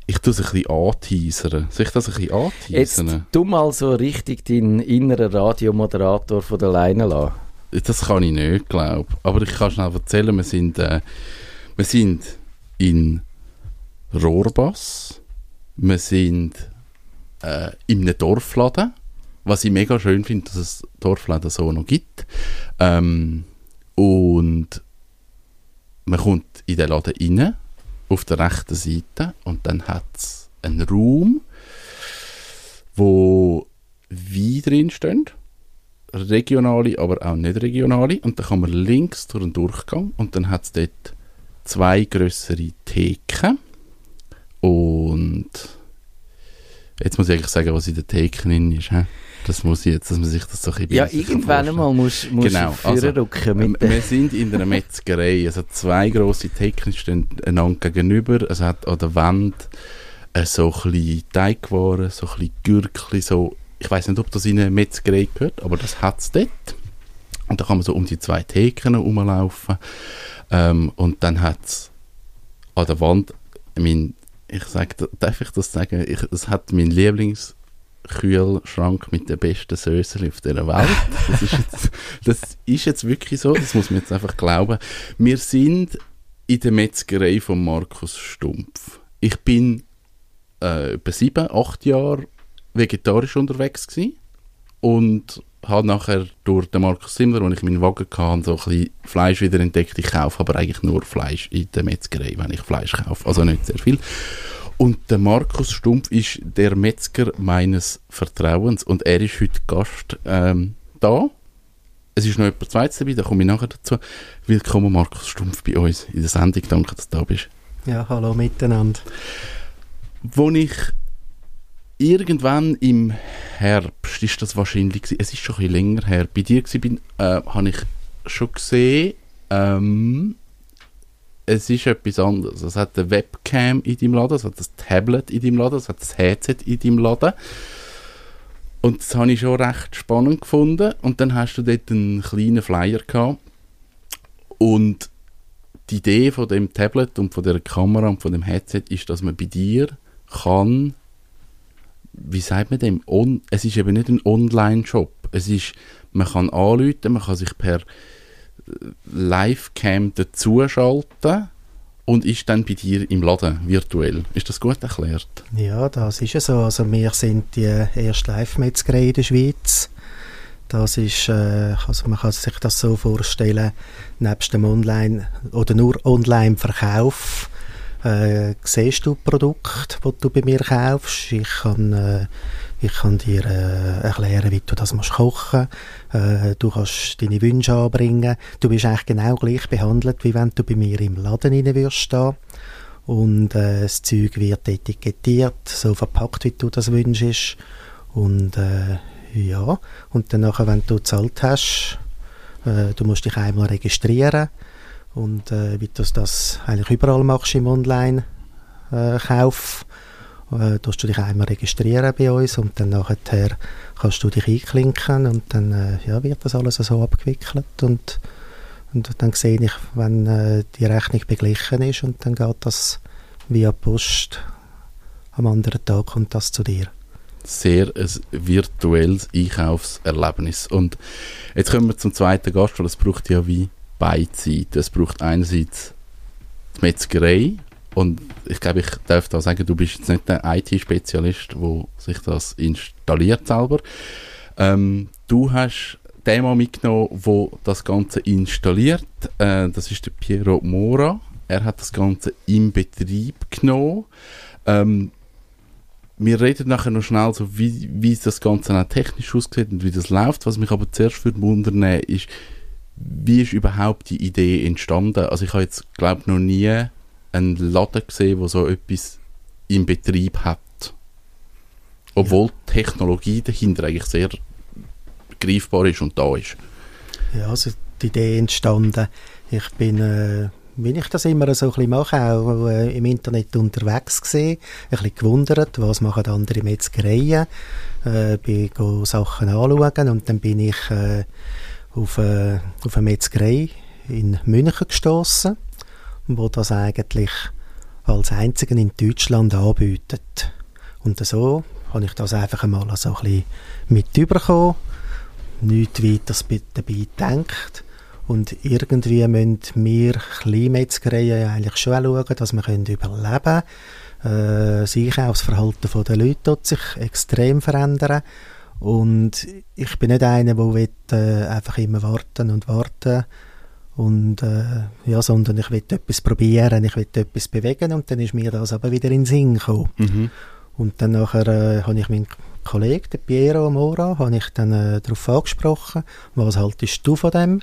ich 0.06 0.18
tue 0.18 0.30
es 0.30 0.38
ein 0.38 0.50
bisschen 0.50 0.70
anteasern. 0.70 1.66
Soll 1.70 1.86
ich 1.86 1.92
das 1.92 2.08
ein 2.08 2.14
bisschen 2.14 2.52
Jetzt 2.68 2.98
anteasern? 2.98 3.26
du 3.32 3.44
mal 3.44 3.72
so 3.72 3.94
richtig 3.94 4.44
deinen 4.44 4.80
inneren 4.80 5.32
Radiomoderator 5.32 6.42
von 6.42 6.58
der 6.58 6.70
Leine 6.70 7.06
lassen. 7.06 7.34
Das 7.70 8.06
kann 8.06 8.22
ich 8.22 8.32
nicht, 8.32 8.68
glaube 8.68 9.08
Aber 9.22 9.42
ich 9.42 9.50
kann 9.50 9.70
schnell 9.70 9.92
erzählen, 9.92 10.34
wir 10.34 10.44
sind, 10.44 10.78
äh, 10.78 11.00
wir 11.76 11.84
sind 11.84 12.22
in 12.78 13.20
Rohrbass. 14.14 15.20
Wir 15.76 15.98
sind 15.98 16.54
äh, 17.42 17.70
in 17.86 18.02
einem 18.02 18.16
Dorfladen. 18.16 18.94
Was 19.48 19.64
ich 19.64 19.70
mega 19.70 19.98
schön 19.98 20.24
finde, 20.24 20.44
dass 20.46 20.56
es 20.56 20.82
Dorfladen 21.00 21.50
so 21.50 21.72
noch 21.72 21.86
gibt. 21.86 22.26
Ähm, 22.78 23.44
und 23.94 24.82
man 26.04 26.20
kommt 26.20 26.62
in 26.66 26.76
den 26.76 26.88
Laden 26.88 27.14
rein, 27.18 27.56
auf 28.08 28.24
der 28.24 28.38
rechten 28.38 28.74
Seite, 28.74 29.34
und 29.44 29.66
dann 29.66 29.82
hat 29.82 30.04
es 30.14 30.48
einen 30.62 30.82
Raum, 30.82 31.40
wo 32.94 33.66
Wein 34.10 34.62
drin 34.62 34.90
steht 34.90 35.34
regionale, 36.14 36.98
aber 36.98 37.24
auch 37.24 37.36
nicht 37.36 37.62
regionale. 37.62 38.20
Und 38.20 38.38
dann 38.38 38.46
kann 38.46 38.60
man 38.60 38.72
links 38.72 39.26
durch 39.26 39.44
einen 39.44 39.52
Durchgang 39.52 40.12
und 40.16 40.34
dann 40.36 40.48
hat 40.48 40.64
es 40.64 40.72
dort 40.72 41.14
zwei 41.64 42.04
größere 42.04 42.72
Theken. 42.84 43.58
Und 44.60 45.50
jetzt 47.02 47.18
muss 47.18 47.28
ich 47.28 47.34
eigentlich 47.34 47.48
sagen, 47.48 47.74
was 47.74 47.88
in 47.88 47.94
der 47.94 48.06
Theken 48.06 48.50
drin 48.50 48.72
ist. 48.72 48.90
Hä? 48.90 49.06
Das 49.46 49.64
muss 49.64 49.86
ich 49.86 49.94
jetzt, 49.94 50.10
dass 50.10 50.18
man 50.18 50.28
sich 50.28 50.44
das 50.44 50.62
so 50.62 50.70
ein 50.72 50.88
bisschen 50.88 50.94
Ja, 50.94 51.08
irgendwann 51.10 51.68
einmal 51.68 51.92
musst 51.94 52.30
musst 52.30 52.48
Genau, 52.48 52.76
du 52.82 52.88
also, 52.88 53.12
der... 53.12 53.80
Wir 53.80 54.02
sind 54.02 54.34
in 54.34 54.54
einer 54.54 54.66
Metzgerei. 54.66 55.44
Es 55.44 55.56
hat 55.56 55.72
zwei 55.72 56.10
grosse 56.10 56.50
Theken 56.50 56.92
stehen 56.92 57.28
einander 57.46 57.90
gegenüber. 57.90 58.50
Es 58.50 58.60
hat 58.60 58.86
an 58.86 58.98
der 58.98 59.14
Wand 59.14 59.54
äh, 60.34 60.44
so 60.44 60.72
ein 60.84 60.92
bisschen 60.92 61.22
Teigwaren, 61.32 62.10
so 62.10 62.26
ein 62.26 62.38
bisschen 62.38 62.54
Gürkli, 62.62 63.20
so. 63.20 63.56
Ich 63.78 63.90
weiß 63.90 64.08
nicht, 64.08 64.18
ob 64.18 64.30
das 64.30 64.44
in 64.44 64.58
eine 64.58 64.70
Metzgerei 64.70 65.28
gehört, 65.32 65.62
aber 65.62 65.76
das 65.76 66.02
hat 66.02 66.18
es 66.18 66.32
dort. 66.32 66.48
Und 67.46 67.60
da 67.60 67.64
kann 67.64 67.78
man 67.78 67.84
so 67.84 67.94
um 67.94 68.04
die 68.04 68.18
zwei 68.18 68.42
Theken 68.42 68.96
rumlaufen. 68.96 69.78
Ähm, 70.50 70.92
und 70.96 71.22
dann 71.22 71.40
hat 71.40 71.58
es 71.64 71.90
an 72.74 72.86
der 72.86 73.00
Wand, 73.00 73.34
mein, 73.78 74.14
ich 74.48 74.64
sage, 74.64 75.08
darf 75.18 75.40
ich 75.40 75.50
das 75.50 75.72
sagen? 75.72 76.04
Ich, 76.06 76.22
es 76.30 76.48
hat 76.48 76.72
mein 76.72 76.90
Lieblingskühlschrank 78.08 79.12
mit 79.12 79.28
den 79.28 79.38
besten 79.38 79.76
Söseli 79.76 80.28
auf 80.28 80.40
dieser 80.40 80.66
Welt. 80.66 80.88
Das 81.28 81.42
ist, 81.42 81.52
jetzt, 81.52 81.90
das 82.24 82.58
ist 82.66 82.84
jetzt 82.84 83.06
wirklich 83.06 83.40
so, 83.40 83.52
das 83.52 83.74
muss 83.74 83.90
man 83.90 84.00
jetzt 84.00 84.12
einfach 84.12 84.36
glauben. 84.36 84.78
Wir 85.18 85.36
sind 85.36 85.98
in 86.46 86.60
der 86.60 86.72
Metzgerei 86.72 87.40
von 87.40 87.62
Markus 87.62 88.16
Stumpf. 88.16 89.00
Ich 89.20 89.38
bin 89.40 89.82
äh, 90.62 90.94
etwa 90.94 91.12
sieben, 91.12 91.50
acht 91.50 91.84
Jahre 91.84 92.26
vegetarisch 92.74 93.36
unterwegs 93.36 93.86
gewesen 93.86 94.16
und 94.80 95.42
habe 95.66 95.86
nachher 95.86 96.26
durch 96.44 96.66
den 96.70 96.82
Markus 96.82 97.16
Simmler, 97.16 97.40
wo 97.40 97.48
ich 97.50 97.62
meinen 97.62 97.80
Wagen 97.80 98.06
hatte, 98.16 98.44
so 98.44 98.52
ein 98.52 98.56
bisschen 98.56 98.90
Fleisch 99.04 99.40
wieder 99.40 99.60
entdeckt. 99.60 99.98
Ich 99.98 100.06
kaufe 100.06 100.40
aber 100.40 100.56
eigentlich 100.56 100.82
nur 100.82 101.02
Fleisch 101.02 101.48
in 101.50 101.68
der 101.74 101.82
Metzgerei, 101.82 102.34
wenn 102.36 102.52
ich 102.52 102.60
Fleisch 102.60 102.92
kaufe. 102.92 103.26
Also 103.26 103.44
nicht 103.44 103.66
sehr 103.66 103.78
viel. 103.78 103.98
Und 104.78 105.10
der 105.10 105.18
Markus 105.18 105.72
Stumpf 105.72 106.12
ist 106.12 106.38
der 106.40 106.76
Metzger 106.76 107.32
meines 107.36 108.00
Vertrauens 108.08 108.84
und 108.84 109.04
er 109.04 109.20
ist 109.20 109.40
heute 109.40 109.60
Gast 109.66 110.16
ähm, 110.24 110.76
da. 111.00 111.28
Es 112.14 112.24
ist 112.24 112.38
noch 112.38 112.44
jemand 112.44 112.70
zweites 112.70 112.98
dabei, 112.98 113.14
da 113.14 113.24
komme 113.24 113.42
ich 113.42 113.48
nachher 113.48 113.66
dazu. 113.66 113.96
Willkommen 114.46 114.92
Markus 114.92 115.26
Stumpf 115.26 115.64
bei 115.64 115.76
uns 115.76 116.04
in 116.12 116.20
der 116.20 116.28
Sendung. 116.28 116.62
Danke, 116.68 116.94
dass 116.94 117.08
du 117.08 117.18
da 117.18 117.24
bist. 117.24 117.48
Ja, 117.86 118.08
hallo 118.08 118.34
miteinander. 118.34 119.00
Wo 120.22 120.48
ich 120.50 120.72
irgendwann 121.98 122.76
im 122.76 123.12
Herbst, 123.56 124.22
ist 124.22 124.40
das 124.40 124.56
wahrscheinlich, 124.56 125.02
es 125.18 125.32
ist 125.32 125.38
schon 125.38 125.56
ein 125.56 125.58
bisschen 125.58 125.72
länger 125.72 126.06
her, 126.06 126.28
bei 126.32 126.42
dir 126.42 126.62
war, 126.62 126.80
bin, 126.80 127.00
äh, 127.18 127.42
habe 127.44 127.70
ich 127.70 127.76
schon 128.26 128.52
gesehen, 128.52 129.14
ähm, 129.50 130.36
es 131.48 131.70
ist 131.70 131.86
etwas 131.86 132.18
anderes. 132.18 132.62
Es 132.62 132.76
hat 132.76 132.98
eine 132.98 133.10
Webcam 133.10 133.80
in 133.82 133.96
deinem 133.96 134.14
Laden, 134.14 134.36
es 134.36 134.44
hat 134.44 134.58
ein 134.58 134.66
Tablet 134.76 135.30
in 135.30 135.40
deinem 135.40 135.56
Laden, 135.56 135.78
es 135.78 135.88
hat 135.88 136.00
ein 136.00 136.16
Headset 136.16 136.56
in 136.66 136.78
deinem 136.78 136.98
Laden. 136.98 137.32
Und 138.82 139.00
das 139.00 139.14
habe 139.14 139.32
ich 139.32 139.40
schon 139.40 139.60
recht 139.60 139.96
spannend 139.96 140.42
gefunden. 140.42 140.94
Und 141.02 141.20
dann 141.20 141.34
hast 141.34 141.56
du 141.56 141.62
dort 141.62 141.90
einen 141.90 142.22
kleinen 142.22 142.62
Flyer 142.62 143.00
gehabt. 143.06 143.40
Und 144.58 145.08
die 145.90 145.96
Idee 145.96 146.30
von 146.30 146.48
dem 146.48 146.72
Tablet 146.72 147.18
und 147.18 147.32
von 147.32 147.42
der 147.42 147.60
Kamera 147.60 148.08
und 148.08 148.20
von 148.20 148.32
dem 148.32 148.42
Headset 148.42 148.84
ist, 148.90 149.08
dass 149.08 149.22
man 149.22 149.34
bei 149.34 149.46
dir 149.46 149.88
kann, 150.30 150.94
wie 152.12 152.40
sagt 152.40 152.70
man 152.70 152.78
dem, 152.78 153.00
On 153.06 153.40
es 153.50 153.64
ist 153.64 153.76
eben 153.78 153.94
nicht 153.94 154.08
ein 154.08 154.20
Online-Shop. 154.24 155.12
Es 155.32 155.48
ist, 155.48 155.72
man 156.12 156.26
kann 156.26 156.50
anrufen, 156.50 157.12
man 157.12 157.22
kann 157.22 157.36
sich 157.36 157.56
per 157.56 157.80
Livecam 159.04 160.12
dazuschalten 160.14 161.48
und 162.04 162.24
ist 162.24 162.48
dann 162.48 162.64
bei 162.64 162.74
dir 162.74 163.10
im 163.10 163.22
Laden 163.22 163.60
virtuell. 163.66 164.24
Ist 164.34 164.48
das 164.48 164.60
gut 164.60 164.82
erklärt? 164.82 165.28
Ja, 165.54 165.88
das 165.88 166.20
ist 166.20 166.32
ja 166.32 166.40
so. 166.40 166.60
Also 166.60 166.90
wir 166.90 167.10
sind 167.10 167.54
die 167.56 167.86
erste 167.94 168.32
Live-Metzgerei 168.32 169.08
in 169.08 169.12
der 169.12 169.22
Schweiz. 169.22 169.90
Das 170.68 170.96
ist, 170.98 171.28
äh, 171.28 171.74
also 171.86 172.08
man 172.08 172.18
kann 172.18 172.32
sich 172.32 172.58
das 172.60 172.78
so 172.78 172.96
vorstellen, 172.96 173.72
nebst 174.18 174.52
dem 174.52 174.64
Online- 174.64 175.26
oder 175.52 175.74
nur 175.74 176.04
Online-Verkauf 176.04 177.48
äh, 178.04 178.54
siehst 178.62 179.06
du 179.06 179.16
Produkte, 179.16 179.96
die 180.04 180.12
du 180.20 180.30
bei 180.30 180.42
mir 180.42 180.58
kaufst. 180.58 181.32
Ich 181.32 181.48
kann, 181.62 181.92
äh, 181.92 182.26
ich 182.80 182.92
kann 182.92 183.18
dir 183.18 183.44
äh, 183.44 184.00
erklären, 184.02 184.50
wie 184.50 184.62
du 184.64 184.74
das 184.74 184.94
musst 184.94 185.12
kochen 185.12 185.68
äh, 186.12 186.54
Du 186.58 186.70
kannst 186.70 187.20
deine 187.20 187.42
Wünsche 187.42 187.74
anbringen. 187.74 188.36
Du 188.60 188.68
bist 188.68 188.84
eigentlich 188.84 189.06
genau 189.06 189.34
gleich 189.34 189.68
behandelt, 189.68 190.22
wie 190.22 190.34
wenn 190.34 190.52
du 190.54 190.62
bei 190.62 190.76
mir 190.76 191.00
im 191.00 191.16
Laden 191.16 191.52
rein 191.52 191.74
würdest 191.74 191.96
stehen. 191.96 192.36
Und 193.06 193.54
äh, 193.54 193.80
das 193.82 194.02
Zeug 194.02 194.36
wird 194.36 194.68
etikettiert, 194.68 195.68
so 195.68 195.94
verpackt, 195.94 196.44
wie 196.44 196.52
du 196.52 196.70
das 196.70 196.92
wünschst. 196.92 197.56
Und 198.12 198.56
äh, 198.56 198.98
ja, 199.34 199.80
und 200.10 200.32
dann 200.32 200.42
wenn 200.42 200.82
du 200.86 200.96
gezahlt 200.96 201.42
hast, 201.42 201.98
äh, 202.64 202.94
du 202.94 203.04
musst 203.04 203.24
dich 203.24 203.36
einmal 203.36 203.66
registrieren. 203.68 204.50
Und 205.14 205.50
äh, 205.50 205.80
wie 205.80 205.88
du 205.88 206.04
das 206.04 206.60
eigentlich 206.66 206.90
überall 206.90 207.24
machst 207.24 207.54
im 207.54 207.66
Online-Kauf, 207.66 208.24
äh, 210.52 210.78
du 210.78 210.90
dich 210.90 211.18
einmal 211.18 211.46
registrieren 211.46 212.14
bei 212.16 212.30
uns 212.30 212.58
und 212.58 212.78
dann 212.80 212.90
nachher 212.90 213.56
kannst 214.00 214.22
du 214.22 214.30
dich 214.30 214.46
einklinken 214.46 215.26
und 215.26 215.42
dann 215.48 215.72
äh, 215.72 215.98
ja, 216.06 216.22
wird 216.22 216.44
das 216.44 216.54
alles 216.54 216.76
so 216.76 217.02
abgewickelt 217.02 217.82
und, 217.82 218.20
und 218.94 219.10
dann 219.18 219.32
sehe 219.32 219.60
ich, 219.60 219.72
wenn 219.94 220.26
äh, 220.26 220.64
die 220.78 220.86
Rechnung 220.86 221.22
beglichen 221.26 221.82
ist 221.82 222.02
und 222.02 222.24
dann 222.24 222.34
geht 222.34 222.56
das 222.60 223.00
via 223.48 223.72
Post 223.72 224.40
am 225.32 225.46
anderen 225.46 225.84
Tag 225.84 226.06
kommt 226.06 226.34
das 226.34 226.50
zu 226.50 226.64
dir. 226.64 226.88
Sehr 227.44 227.92
ein 227.94 228.08
virtuelles 228.32 229.28
Einkaufserlebnis. 229.34 230.66
Und 230.66 230.98
jetzt 231.54 231.70
kommen 231.70 231.86
wir 231.86 231.96
zum 231.96 232.12
zweiten 232.12 232.52
Gast, 232.52 232.78
weil 232.78 232.86
es 232.86 232.96
braucht 232.96 233.30
ja 233.30 233.46
wie 233.46 233.68
beide 233.98 234.28
Seiten. 234.32 234.78
Es 234.78 234.90
braucht 234.90 235.22
einerseits 235.22 235.94
die 236.76 236.80
Metzgerei 236.82 237.52
und 237.94 238.20
ich 238.46 238.60
glaube, 238.60 238.80
ich 238.80 238.90
darf 239.06 239.28
da 239.28 239.40
sagen, 239.40 239.66
du 239.66 239.74
bist 239.74 239.98
jetzt 239.98 240.08
nicht 240.08 240.28
der 240.28 240.42
IT-Spezialist, 240.44 241.54
der 241.54 241.84
sich 241.96 242.18
das 242.18 242.52
installiert 242.52 243.46
selber. 243.46 243.78
Ähm, 244.56 245.08
du 245.26 245.52
hast 245.52 245.98
den 246.26 246.42
Mann 246.42 246.58
mitgenommen, 246.58 247.08
der 247.24 247.48
das 247.64 247.84
Ganze 247.84 248.20
installiert. 248.20 249.06
Äh, 249.38 249.68
das 249.70 249.90
ist 249.90 250.06
der 250.06 250.10
Piero 250.12 250.60
Mora. 250.62 251.20
Er 251.48 251.64
hat 251.64 251.80
das 251.80 251.92
Ganze 251.92 252.34
im 252.46 252.72
Betrieb 252.72 253.34
genommen. 253.50 254.04
Ähm, 254.66 255.10
wir 256.18 256.40
reden 256.40 256.68
nachher 256.68 256.90
noch 256.90 257.02
schnell, 257.02 257.32
so 257.32 257.56
wie, 257.56 257.88
wie 257.92 258.16
das 258.16 258.40
Ganze 258.40 258.78
auch 258.78 258.88
technisch 258.88 259.34
aussieht 259.34 259.70
und 259.70 259.84
wie 259.84 259.90
das 259.90 260.10
läuft. 260.10 260.46
Was 260.46 260.58
mich 260.58 260.70
aber 260.70 260.90
zuerst 260.90 261.16
für 261.16 261.40
wundern 261.40 261.82
ist, 261.82 262.28
wie 262.96 263.42
ist 263.42 263.52
überhaupt 263.52 264.10
die 264.10 264.22
Idee 264.22 264.66
entstanden? 264.66 265.26
Also 265.26 265.44
ich 265.44 265.52
habe 265.52 265.62
jetzt, 265.62 265.92
glaube 265.94 266.22
noch 266.26 266.40
nie 266.40 266.86
einen 267.32 267.56
Laden 267.56 268.02
gesehen, 268.06 268.38
der 268.40 268.48
so 268.48 268.66
etwas 268.66 269.18
im 269.68 269.86
Betrieb 269.86 270.38
hat. 270.38 270.58
Obwohl 272.14 272.48
die 272.48 272.72
Technologie 272.72 273.42
dahinter 273.42 273.84
eigentlich 273.84 274.06
sehr 274.06 274.28
greifbar 275.40 275.86
ist 275.86 276.00
und 276.00 276.18
da 276.18 276.36
ist. 276.36 276.56
Ja, 277.36 277.48
also 277.48 277.70
die 278.02 278.06
Idee 278.06 278.38
entstanden. 278.38 279.08
Ich 279.50 279.68
bin 279.72 280.00
äh, 280.00 280.48
wie 280.78 280.92
ich 280.92 281.08
das 281.08 281.24
immer 281.24 281.52
so 281.54 281.66
ein 281.66 281.72
bisschen 281.72 281.90
mache, 281.90 282.22
auch 282.22 282.68
äh, 282.68 282.96
im 282.96 283.04
Internet 283.04 283.56
unterwegs 283.56 284.20
gesehen, 284.20 284.58
ein 284.84 284.90
bisschen 284.90 285.14
gewundert, 285.16 285.80
was 285.80 286.00
machen 286.00 286.26
andere 286.28 286.62
Metzgereien, 286.62 287.46
äh, 288.04 288.38
bin 288.38 288.70
go 288.72 289.04
Sachen 289.04 289.48
anschauen 289.48 290.08
und 290.08 290.28
dann 290.28 290.38
bin 290.38 290.60
ich 290.60 290.76
äh, 290.90 291.24
auf, 291.94 292.18
äh, 292.18 292.60
auf 292.84 292.96
eine 292.96 293.10
Metzgerei 293.10 293.70
in 294.08 294.38
München 294.44 294.86
gestoßen, 294.86 295.56
wo 296.28 296.48
das 296.48 296.72
eigentlich 296.72 297.30
als 298.04 298.32
einzigen 298.32 298.78
in 298.78 298.92
Deutschland 298.96 299.54
anbietet. 299.54 300.52
Und 301.00 301.24
so 301.24 301.64
habe 301.92 302.04
ich 302.04 302.14
das 302.14 302.34
einfach 302.34 302.64
einmal 302.64 302.86
so 302.96 303.16
ein 303.22 303.44
mit 303.88 304.16
überkommen, 304.16 304.74
nichts 305.60 306.02
weiter 306.02 306.34
dabei 306.74 306.94
gedacht. 306.94 307.84
Und 308.26 308.56
irgendwie 308.62 309.26
müssen 309.26 309.60
wir 309.74 310.12
Kleinmetzgereien 310.12 311.48
eigentlich 311.48 311.76
schon 311.76 312.02
schauen, 312.04 312.24
dass 312.36 312.52
wir 312.52 312.68
überleben 312.68 313.42
können. 313.42 313.62
Äh, 314.22 314.80
das 314.80 314.96
Einkaufsverhalten 314.96 316.04
der 316.04 316.16
Leute 316.16 316.42
tut 316.42 316.66
sich 316.66 316.80
extrem 316.96 317.62
verändern. 317.62 318.22
Und 318.80 319.46
ich 319.74 319.98
bin 319.98 320.10
nicht 320.10 320.22
einer, 320.22 320.54
der 320.54 320.74
will, 320.74 320.88
äh, 321.10 321.46
einfach 321.46 321.78
immer 321.78 322.02
warten 322.02 322.50
und 322.50 322.68
warten 322.68 323.24
und 323.98 324.44
äh, 324.44 324.84
ja, 325.06 325.20
sondern 325.20 325.58
ich 325.58 325.72
will 325.72 325.82
etwas 325.88 326.20
probieren, 326.20 326.84
ich 326.84 326.94
will 326.94 327.08
etwas 327.12 327.48
bewegen 327.48 327.92
und 327.92 328.08
dann 328.08 328.20
ist 328.20 328.32
mir 328.32 328.52
das 328.52 328.72
aber 328.72 328.92
wieder 328.92 329.10
in 329.10 329.22
den 329.22 329.26
Sinn 329.26 329.54
gekommen. 329.54 329.88
Mhm. 329.96 330.30
Und 330.76 331.02
dann 331.02 331.10
nachher 331.10 331.48
äh, 331.48 331.82
habe 331.82 331.98
ich 331.98 332.08
meinen 332.08 332.28
Kollegen, 332.62 333.10
den 333.12 333.20
Piero 333.20 333.68
Mora, 333.70 334.16
habe 334.16 334.36
ich 334.36 334.50
dann 334.54 334.72
äh, 334.72 335.00
darauf 335.00 335.28
angesprochen, 335.28 336.04
was 336.36 336.56
haltest 336.56 337.04
du 337.04 337.16
von 337.16 337.32
dem? 337.32 337.60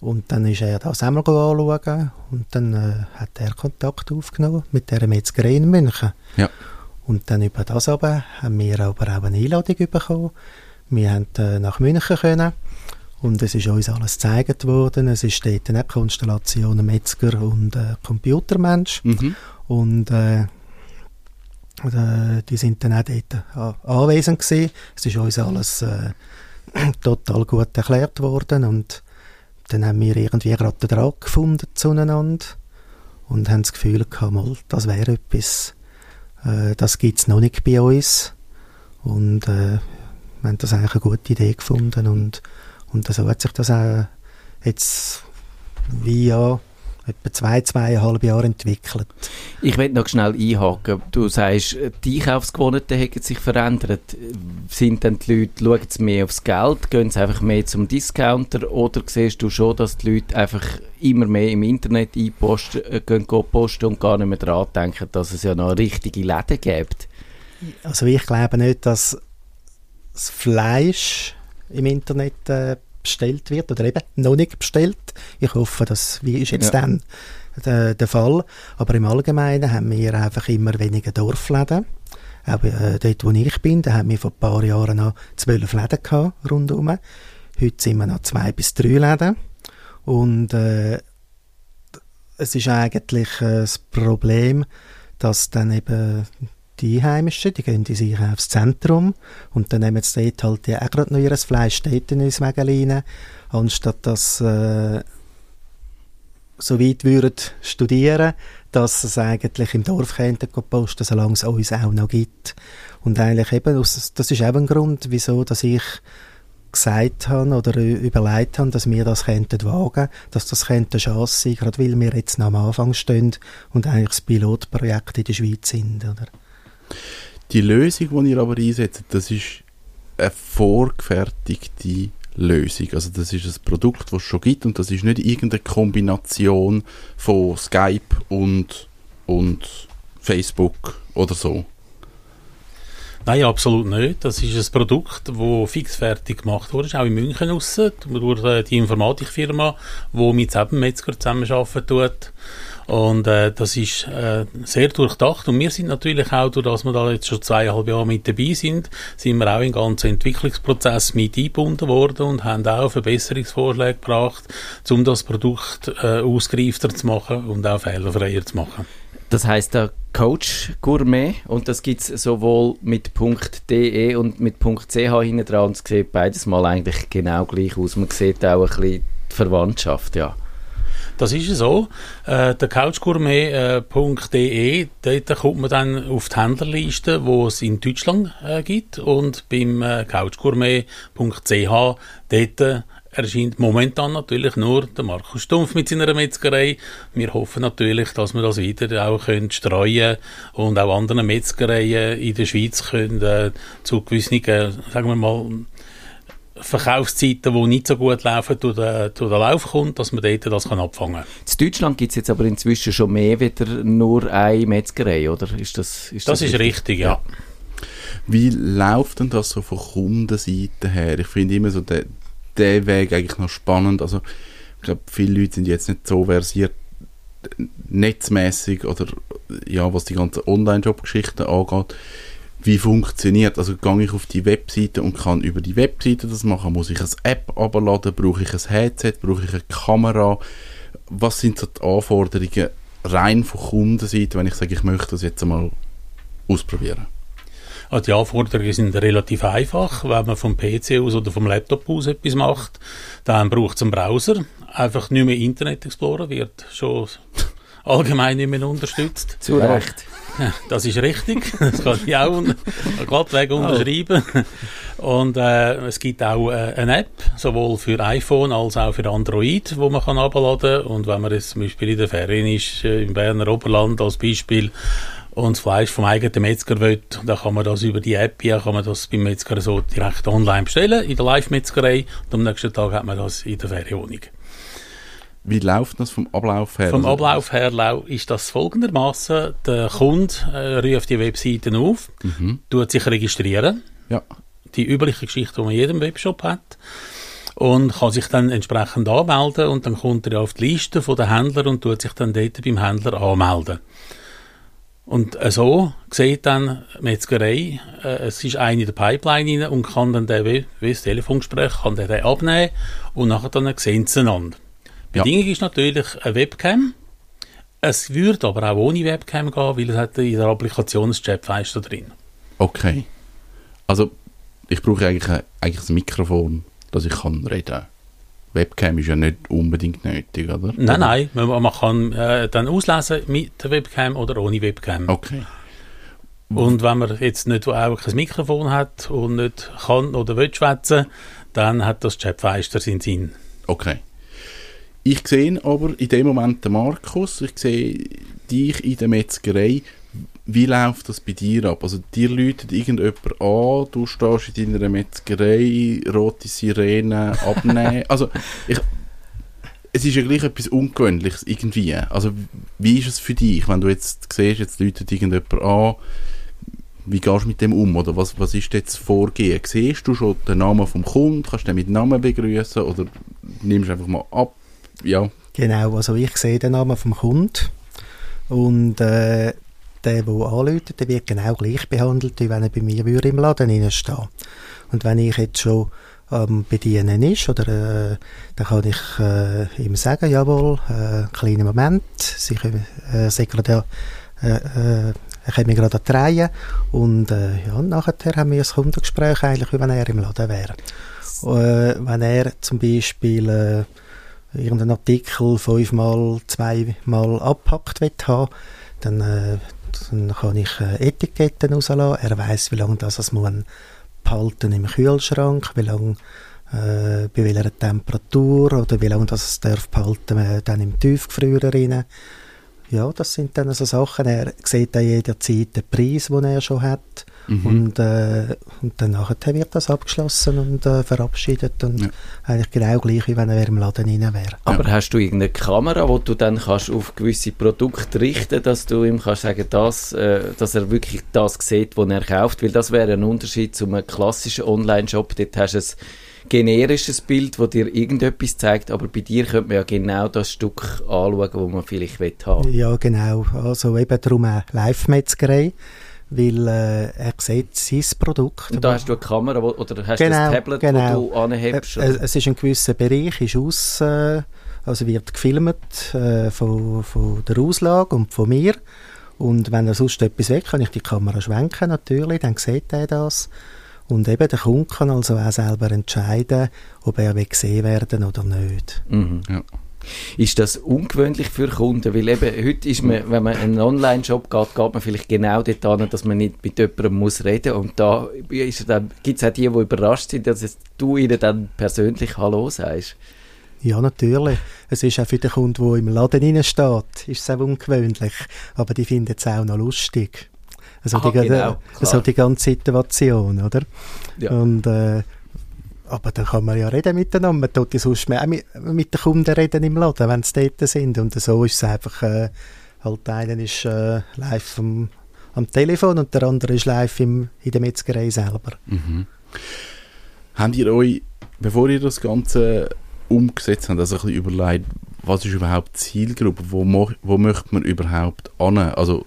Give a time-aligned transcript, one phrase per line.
[0.00, 4.90] Und dann ist er das einmal anschauen und dann äh, hat er Kontakt aufgenommen mit
[4.90, 6.12] der Metzgerei in München.
[6.36, 6.50] Ja.
[7.06, 10.30] Und dann über das aber haben wir aber auch eine Einladung bekommen.
[10.88, 12.54] Wir haben äh, nach München können
[13.22, 15.08] und es ist uns alles gezeigt worden.
[15.08, 19.04] Es ist dort eine Konstellation Metzger und äh, Computermensch.
[19.04, 19.36] Mhm.
[19.68, 20.42] Und äh,
[21.84, 24.70] äh, die sind dann auch dort äh, anwesend gewesen.
[24.96, 26.12] Es ist uns alles äh,
[27.02, 29.02] total gut erklärt worden und
[29.68, 32.44] dann haben wir irgendwie gerade den Draht gefunden zueinander
[33.28, 35.74] und haben das Gefühl gehabt, mal, das wäre etwas,
[36.44, 38.34] äh, das gibt es noch nicht bei uns
[39.02, 39.78] und äh,
[40.42, 42.42] wir haben das eigentlich eine gute Idee gefunden und
[42.92, 44.04] und so hat sich das auch
[44.64, 45.22] jetzt
[46.02, 46.60] wie ja
[47.06, 49.06] etwa zwei, zweieinhalb Jahre entwickelt.
[49.62, 51.02] Ich will noch schnell einhaken.
[51.10, 54.16] Du sagst, die Einkaufsgewohnheiten haben sich verändert.
[54.68, 58.70] Sind dann die Leute, schauen sie mehr aufs Geld, gehen sie einfach mehr zum Discounter
[58.70, 60.64] oder siehst du schon, dass die Leute einfach
[61.00, 65.08] immer mehr im Internet einposten, äh, gehen, gehen posten und gar nicht mehr daran denken,
[65.12, 67.08] dass es ja noch richtige Läden gibt?
[67.82, 69.18] Also ich glaube nicht, dass
[70.12, 71.34] das Fleisch
[71.70, 74.98] im Internet äh, bestellt wird oder eben noch nicht bestellt.
[75.38, 76.82] Ich hoffe, das wie ist jetzt ja.
[76.82, 77.02] dann
[77.64, 78.44] der, der, Fall.
[78.76, 81.86] Aber im Allgemeinen haben wir einfach immer weniger Dorfläden.
[82.46, 85.72] Auch äh, dort, wo ich bin, da haben wir vor ein paar Jahren noch zwölf
[85.72, 86.88] Läden gehabt, rundum.
[86.88, 89.36] Heute sind wir noch zwei bis drei Läden.
[90.04, 90.98] Und äh,
[92.38, 94.64] es ist eigentlich äh, das Problem,
[95.18, 96.26] dass dann eben
[96.80, 99.14] die Einheimischen, die gehen in sich aufs Zentrum
[99.52, 102.40] und dann nehmen sie dort halt ja auch gerade noch ihr Fleisch dort in ins
[102.40, 103.02] Wägelein,
[103.50, 105.02] anstatt dass äh,
[106.58, 108.34] so weit würden studieren,
[108.72, 112.54] dass es eigentlich im Dorf könnte posten, solange es uns auch noch gibt.
[113.02, 115.82] Und eigentlich eben, das ist eben ein Grund, wieso, dass ich
[116.72, 121.42] gesagt habe oder überlegt habe, dass wir das könnten wagen, dass das könnte eine Chance
[121.42, 123.32] sein, gerade weil wir jetzt noch am Anfang stehen
[123.70, 126.26] und eigentlich das Pilotprojekt in der Schweiz sind, oder?
[127.52, 129.62] Die Lösung, die ihr aber einsetzt, das ist
[130.16, 132.88] eine vorgefertigte Lösung.
[132.92, 136.84] Also das ist ein Produkt, das es schon gibt und das ist nicht irgendeine Kombination
[137.16, 138.88] von Skype und,
[139.26, 139.88] und
[140.20, 141.64] Facebook oder so.
[143.26, 144.24] Nein, absolut nicht.
[144.24, 148.78] Das ist ein Produkt, das fixfertig gemacht wurde, auch in München aussen, durch äh, die
[148.78, 149.76] Informatikfirma,
[150.12, 152.32] die mit Metzger zusammenarbeiten tut.
[152.90, 155.46] Und äh, das ist äh, sehr durchdacht.
[155.46, 158.52] Und wir sind natürlich auch, durch dass wir da jetzt schon zweieinhalb Jahre mit dabei
[158.52, 164.42] sind, sind wir auch den ganzen Entwicklungsprozess mit eingebunden worden und haben auch Verbesserungsvorschläge gebracht,
[164.90, 168.86] um das Produkt äh, ausgereifter zu machen und auch fehlerfreier zu machen.
[169.28, 173.12] Das heißt der Coach Gourmet und das gibt es sowohl mit
[173.70, 177.94] .de und mit .ch hinten dran es sieht beides mal eigentlich genau gleich aus.
[177.94, 180.34] Man sieht auch ein bisschen die Verwandtschaft, ja.
[181.20, 181.88] Das ist so.
[182.24, 188.32] Äh, der couchgourmet.de, äh, dort kommt man dann auf die Händlerliste, die es in Deutschland
[188.42, 188.98] äh, gibt.
[188.98, 191.98] Und beim äh, couchgourmet.ch,
[192.30, 196.78] dort erscheint momentan natürlich nur der Markus Stumpf mit seiner Metzgerei.
[197.12, 200.16] Wir hoffen natürlich, dass wir das wieder auch können streuen
[200.54, 203.50] und auch anderen Metzgereien in der Schweiz können äh,
[203.82, 205.44] zu gewissen, äh, sagen wir mal,
[206.62, 210.46] Verkaufszeiten, die nicht so gut laufen, durch den, durch den Lauf kommt, dass man dort
[210.46, 211.24] das kann abfangen kann.
[211.24, 215.46] In Deutschland gibt es jetzt aber inzwischen schon mehr wieder nur eine Metzgerei, oder?
[215.58, 217.12] Ist das, ist das, das ist richtig, ja.
[217.12, 217.20] ja.
[218.26, 221.18] Wie läuft denn das so von Kundenseite her?
[221.18, 222.06] Ich finde immer so den,
[222.58, 224.02] den Weg eigentlich noch spannend.
[224.02, 224.20] Also,
[224.76, 226.72] ich glaube, viele Leute sind jetzt nicht so versiert
[227.88, 229.06] netzmäßig oder
[229.66, 231.94] ja, was die ganzen Online-Job-Geschichten angeht
[232.62, 233.58] wie funktioniert.
[233.58, 236.72] Also gehe ich auf die Webseite und kann über die Webseite das machen.
[236.72, 238.14] Muss ich eine App abladen?
[238.14, 239.14] Brauche ich ein Headset?
[239.20, 240.38] Brauche ich eine Kamera?
[241.08, 242.68] Was sind so die Anforderungen
[243.04, 245.70] rein von Kundenseite, wenn ich sage, ich möchte das jetzt einmal
[246.48, 247.06] ausprobieren?
[247.88, 250.04] Also die Anforderungen sind relativ einfach.
[250.04, 252.78] Wenn man vom PC aus oder vom Laptop aus etwas macht,
[253.24, 254.44] dann braucht es einen Browser.
[254.72, 257.08] Einfach nicht mehr Internet Explorer wird schon
[257.84, 259.38] allgemein nicht mehr unterstützt.
[259.40, 260.06] Zu Recht.
[260.68, 261.52] Das ist richtig.
[261.58, 262.42] Das kann ich auch
[263.06, 264.22] glattweg unterschreiben.
[264.98, 269.76] Und äh, es gibt auch äh, eine App, sowohl für iPhone als auch für Android,
[269.76, 273.02] wo man kann abladen Und wenn man jetzt zum Beispiel in der Ferien ist, äh,
[273.02, 274.70] im Berner Oberland als Beispiel,
[275.32, 278.58] und das Fleisch vom eigenen Metzger will, dann kann man das über die App, ja,
[278.58, 282.04] kann man das beim Metzger so direkt online bestellen, in der Live-Metzgerei.
[282.26, 284.20] Und am nächsten Tag hat man das in der Ferienwohnung.
[285.42, 286.90] Wie läuft das vom Ablauf her?
[286.90, 292.60] Vom Also, Ablauf her ist das folgendermaßen: Der Kunde äh, ruft die Webseiten auf, Mhm.
[292.68, 294.22] tut sich registrieren, Ja,
[294.74, 296.78] die übliche Geschichte, die man in jedem Webshop hat,
[297.54, 301.28] und kann sich dann entsprechend anmelden und dann kommt er auf die Liste von den
[301.28, 303.80] Händlern und tut sich dann dort beim Händler anmelden.
[305.06, 309.82] Und äh, so sieht dann Metzgerei, äh, es ist eine in der Pipeline rein und
[309.82, 312.70] kann dann den, wie, das Telefongespräch, kann der den abnehmen
[313.14, 314.56] und nachher dann sehen sie einander.
[315.14, 315.22] Ja.
[315.22, 316.94] Bedingung ist natürlich eine Webcam.
[317.80, 321.80] Es würde aber auch ohne Webcam gehen, weil es hat in der Applikation ein Chatfenster
[321.80, 322.06] drin.
[322.58, 323.04] okay.
[323.86, 324.12] Also,
[324.68, 327.86] ich brauche eigentlich, ein- eigentlich ein Mikrofon, dass ich kann reden
[328.52, 330.72] Webcam ist ja nicht unbedingt nötig, oder?
[330.76, 335.08] Nein, nein, man, man kann äh, dann auslesen mit der Webcam oder ohne Webcam.
[335.08, 335.42] Okay.
[336.52, 341.06] Und wenn man jetzt nicht auch kein Mikrofon hat und nicht kann oder will schwätzen,
[341.52, 343.32] dann hat das Chatfenster seinen Sinn.
[343.68, 343.98] Okay.
[345.02, 348.04] Ich sehe aber in dem Moment den Markus, ich sehe
[348.50, 349.82] dich in der Metzgerei.
[350.44, 351.82] Wie läuft das bei dir ab?
[351.82, 358.04] Also dir läutet irgendjemand an, du stehst in deiner Metzgerei, rote Sirene, abnehmen.
[358.08, 358.28] also
[358.68, 358.78] ich,
[359.92, 361.94] es ist ja gleich etwas Ungewöhnliches irgendwie.
[361.94, 362.32] Also
[362.78, 365.94] wie ist es für dich, wenn du jetzt siehst, jetzt läutet irgendjemand an,
[367.06, 367.96] wie gehst du mit dem um?
[367.96, 369.60] Oder was, was ist jetzt das Vorgehen?
[369.64, 371.42] Siehst du schon den Namen vom Kunden?
[371.42, 373.06] Kannst du den mit Namen begrüßen Oder
[373.62, 374.54] nimmst du einfach mal ab?
[375.04, 377.66] Ja, Genau, also ich sehe den Namen vom Kunden
[378.48, 379.52] und äh,
[380.04, 383.38] der, der anläutet, der wird genau gleich behandelt, wie wenn er bei mir würde im
[383.38, 384.28] Laden stehen.
[384.92, 385.90] Und wenn ich jetzt schon
[386.28, 388.16] am Bedienen ist, oder, äh,
[388.54, 393.84] dann kann ich äh, ihm sagen, jawohl, äh, kleinen Moment, Sie können, äh, Sie gerade,
[394.42, 395.12] äh, äh,
[395.52, 396.50] kommt mir gerade Reihe
[396.92, 400.74] und äh, ja, nachher haben wir ein Kundengespräch eigentlich, wie wenn er im Laden wäre.
[401.42, 403.84] Äh, wenn er zum Beispiel äh,
[404.54, 408.50] irgendeinen Artikel fünfmal, zweimal abpackt will haben,
[409.00, 409.58] dann, äh,
[410.10, 412.22] dann kann ich äh, Etiketten rauslassen.
[412.22, 413.52] Er weiß, wie lange das es muss
[414.22, 416.16] behalten im Kühlschrank, wie lange
[416.72, 422.04] äh, bei welcher Temperatur oder wie lange das es darf behalten äh, dann im Tiefgefrierer.
[422.90, 424.26] Ja, das sind dann so Sachen.
[424.26, 427.24] Er sieht auch jederzeit den Preis, den er schon hat.
[427.50, 427.66] Mhm.
[427.66, 432.08] Und, äh, und dann nachher wird das abgeschlossen und äh, verabschiedet und Ja.
[432.44, 434.56] eigentlich genau gleich, wie wenn er im Laden rein wäre.
[434.64, 439.02] Aber hast du irgendeine Kamera, wo du dann kannst auf gewisse Produkte richten, dass du
[439.04, 442.62] ihm kannst sagen, das, äh, dass er wirklich das sieht, was er kauft?
[442.62, 445.34] Weil das wäre ein Unterschied zu einem klassischen Online-Shop.
[445.34, 445.84] Dort hast du ein
[446.48, 451.02] generisches Bild, wo dir irgendetwas zeigt, aber bei dir könnte man ja genau das Stück
[451.02, 452.72] anschauen, wo man vielleicht will haben.
[452.72, 453.44] Ja, genau.
[453.52, 455.72] Also eben darum auch Live-Metzgerei,
[456.30, 458.70] weil äh, er sieht sein Produkt.
[458.70, 461.22] Und da hast du eine Kamera wo, oder hast Genau, du ein Tablet, genau.
[461.22, 461.96] wo du anhebst?
[461.96, 464.42] Äh, es ist ein gewisser Bereich, ist aus, äh,
[464.84, 468.74] also wird gefilmt äh, von, von der Auslage und von mir.
[469.38, 473.06] Und wenn er sonst etwas weg, kann ich die Kamera schwenken natürlich, dann sieht er
[473.06, 473.48] das.
[474.06, 476.68] Und eben der Kunde kann also auch selber entscheiden,
[477.02, 479.02] ob er will gesehen werden oder nicht.
[479.08, 479.40] Mhm.
[479.48, 479.62] Ja.
[480.36, 482.14] Ist das ungewöhnlich für Kunden?
[482.14, 485.62] Weil eben heute ist man, wenn man in einen Online-Shop geht, geht man vielleicht genau
[485.62, 489.62] dort an, dass man nicht mit jemandem muss reden Und da gibt es auch die,
[489.62, 493.16] die überrascht sind, dass du ihnen dann persönlich Hallo sagst.
[493.82, 494.58] Ja, natürlich.
[494.90, 498.32] Es ist auch für den Kunden, der im Laden steht, ist es auch ungewöhnlich.
[498.74, 500.50] Aber die finden es auch noch lustig.
[501.02, 503.80] Also Aha, die, genau, also die ganze Situation, oder?
[504.38, 504.50] Ja.
[504.50, 505.22] Und, äh,
[506.10, 507.60] aber dann kann man ja reden miteinander.
[507.60, 510.88] Man tut ja sonst mehr mit, mit den Kunden reden im Laden, wenn sie dort
[510.88, 511.18] sind.
[511.18, 512.50] Und so ist es einfach, äh,
[513.00, 515.08] halt einer ist äh, live am,
[515.54, 518.72] am Telefon und der andere ist live im, in der Metzgerei selber.
[518.86, 519.26] Mhm.
[520.54, 521.22] Habt ihr euch,
[521.58, 522.90] bevor ihr das Ganze
[523.28, 524.86] umgesetzt habt, also ein bisschen überlegt,
[525.22, 526.62] was ist überhaupt Zielgruppe?
[526.68, 528.78] Wo, wo möchte man überhaupt an?
[528.78, 529.24] Also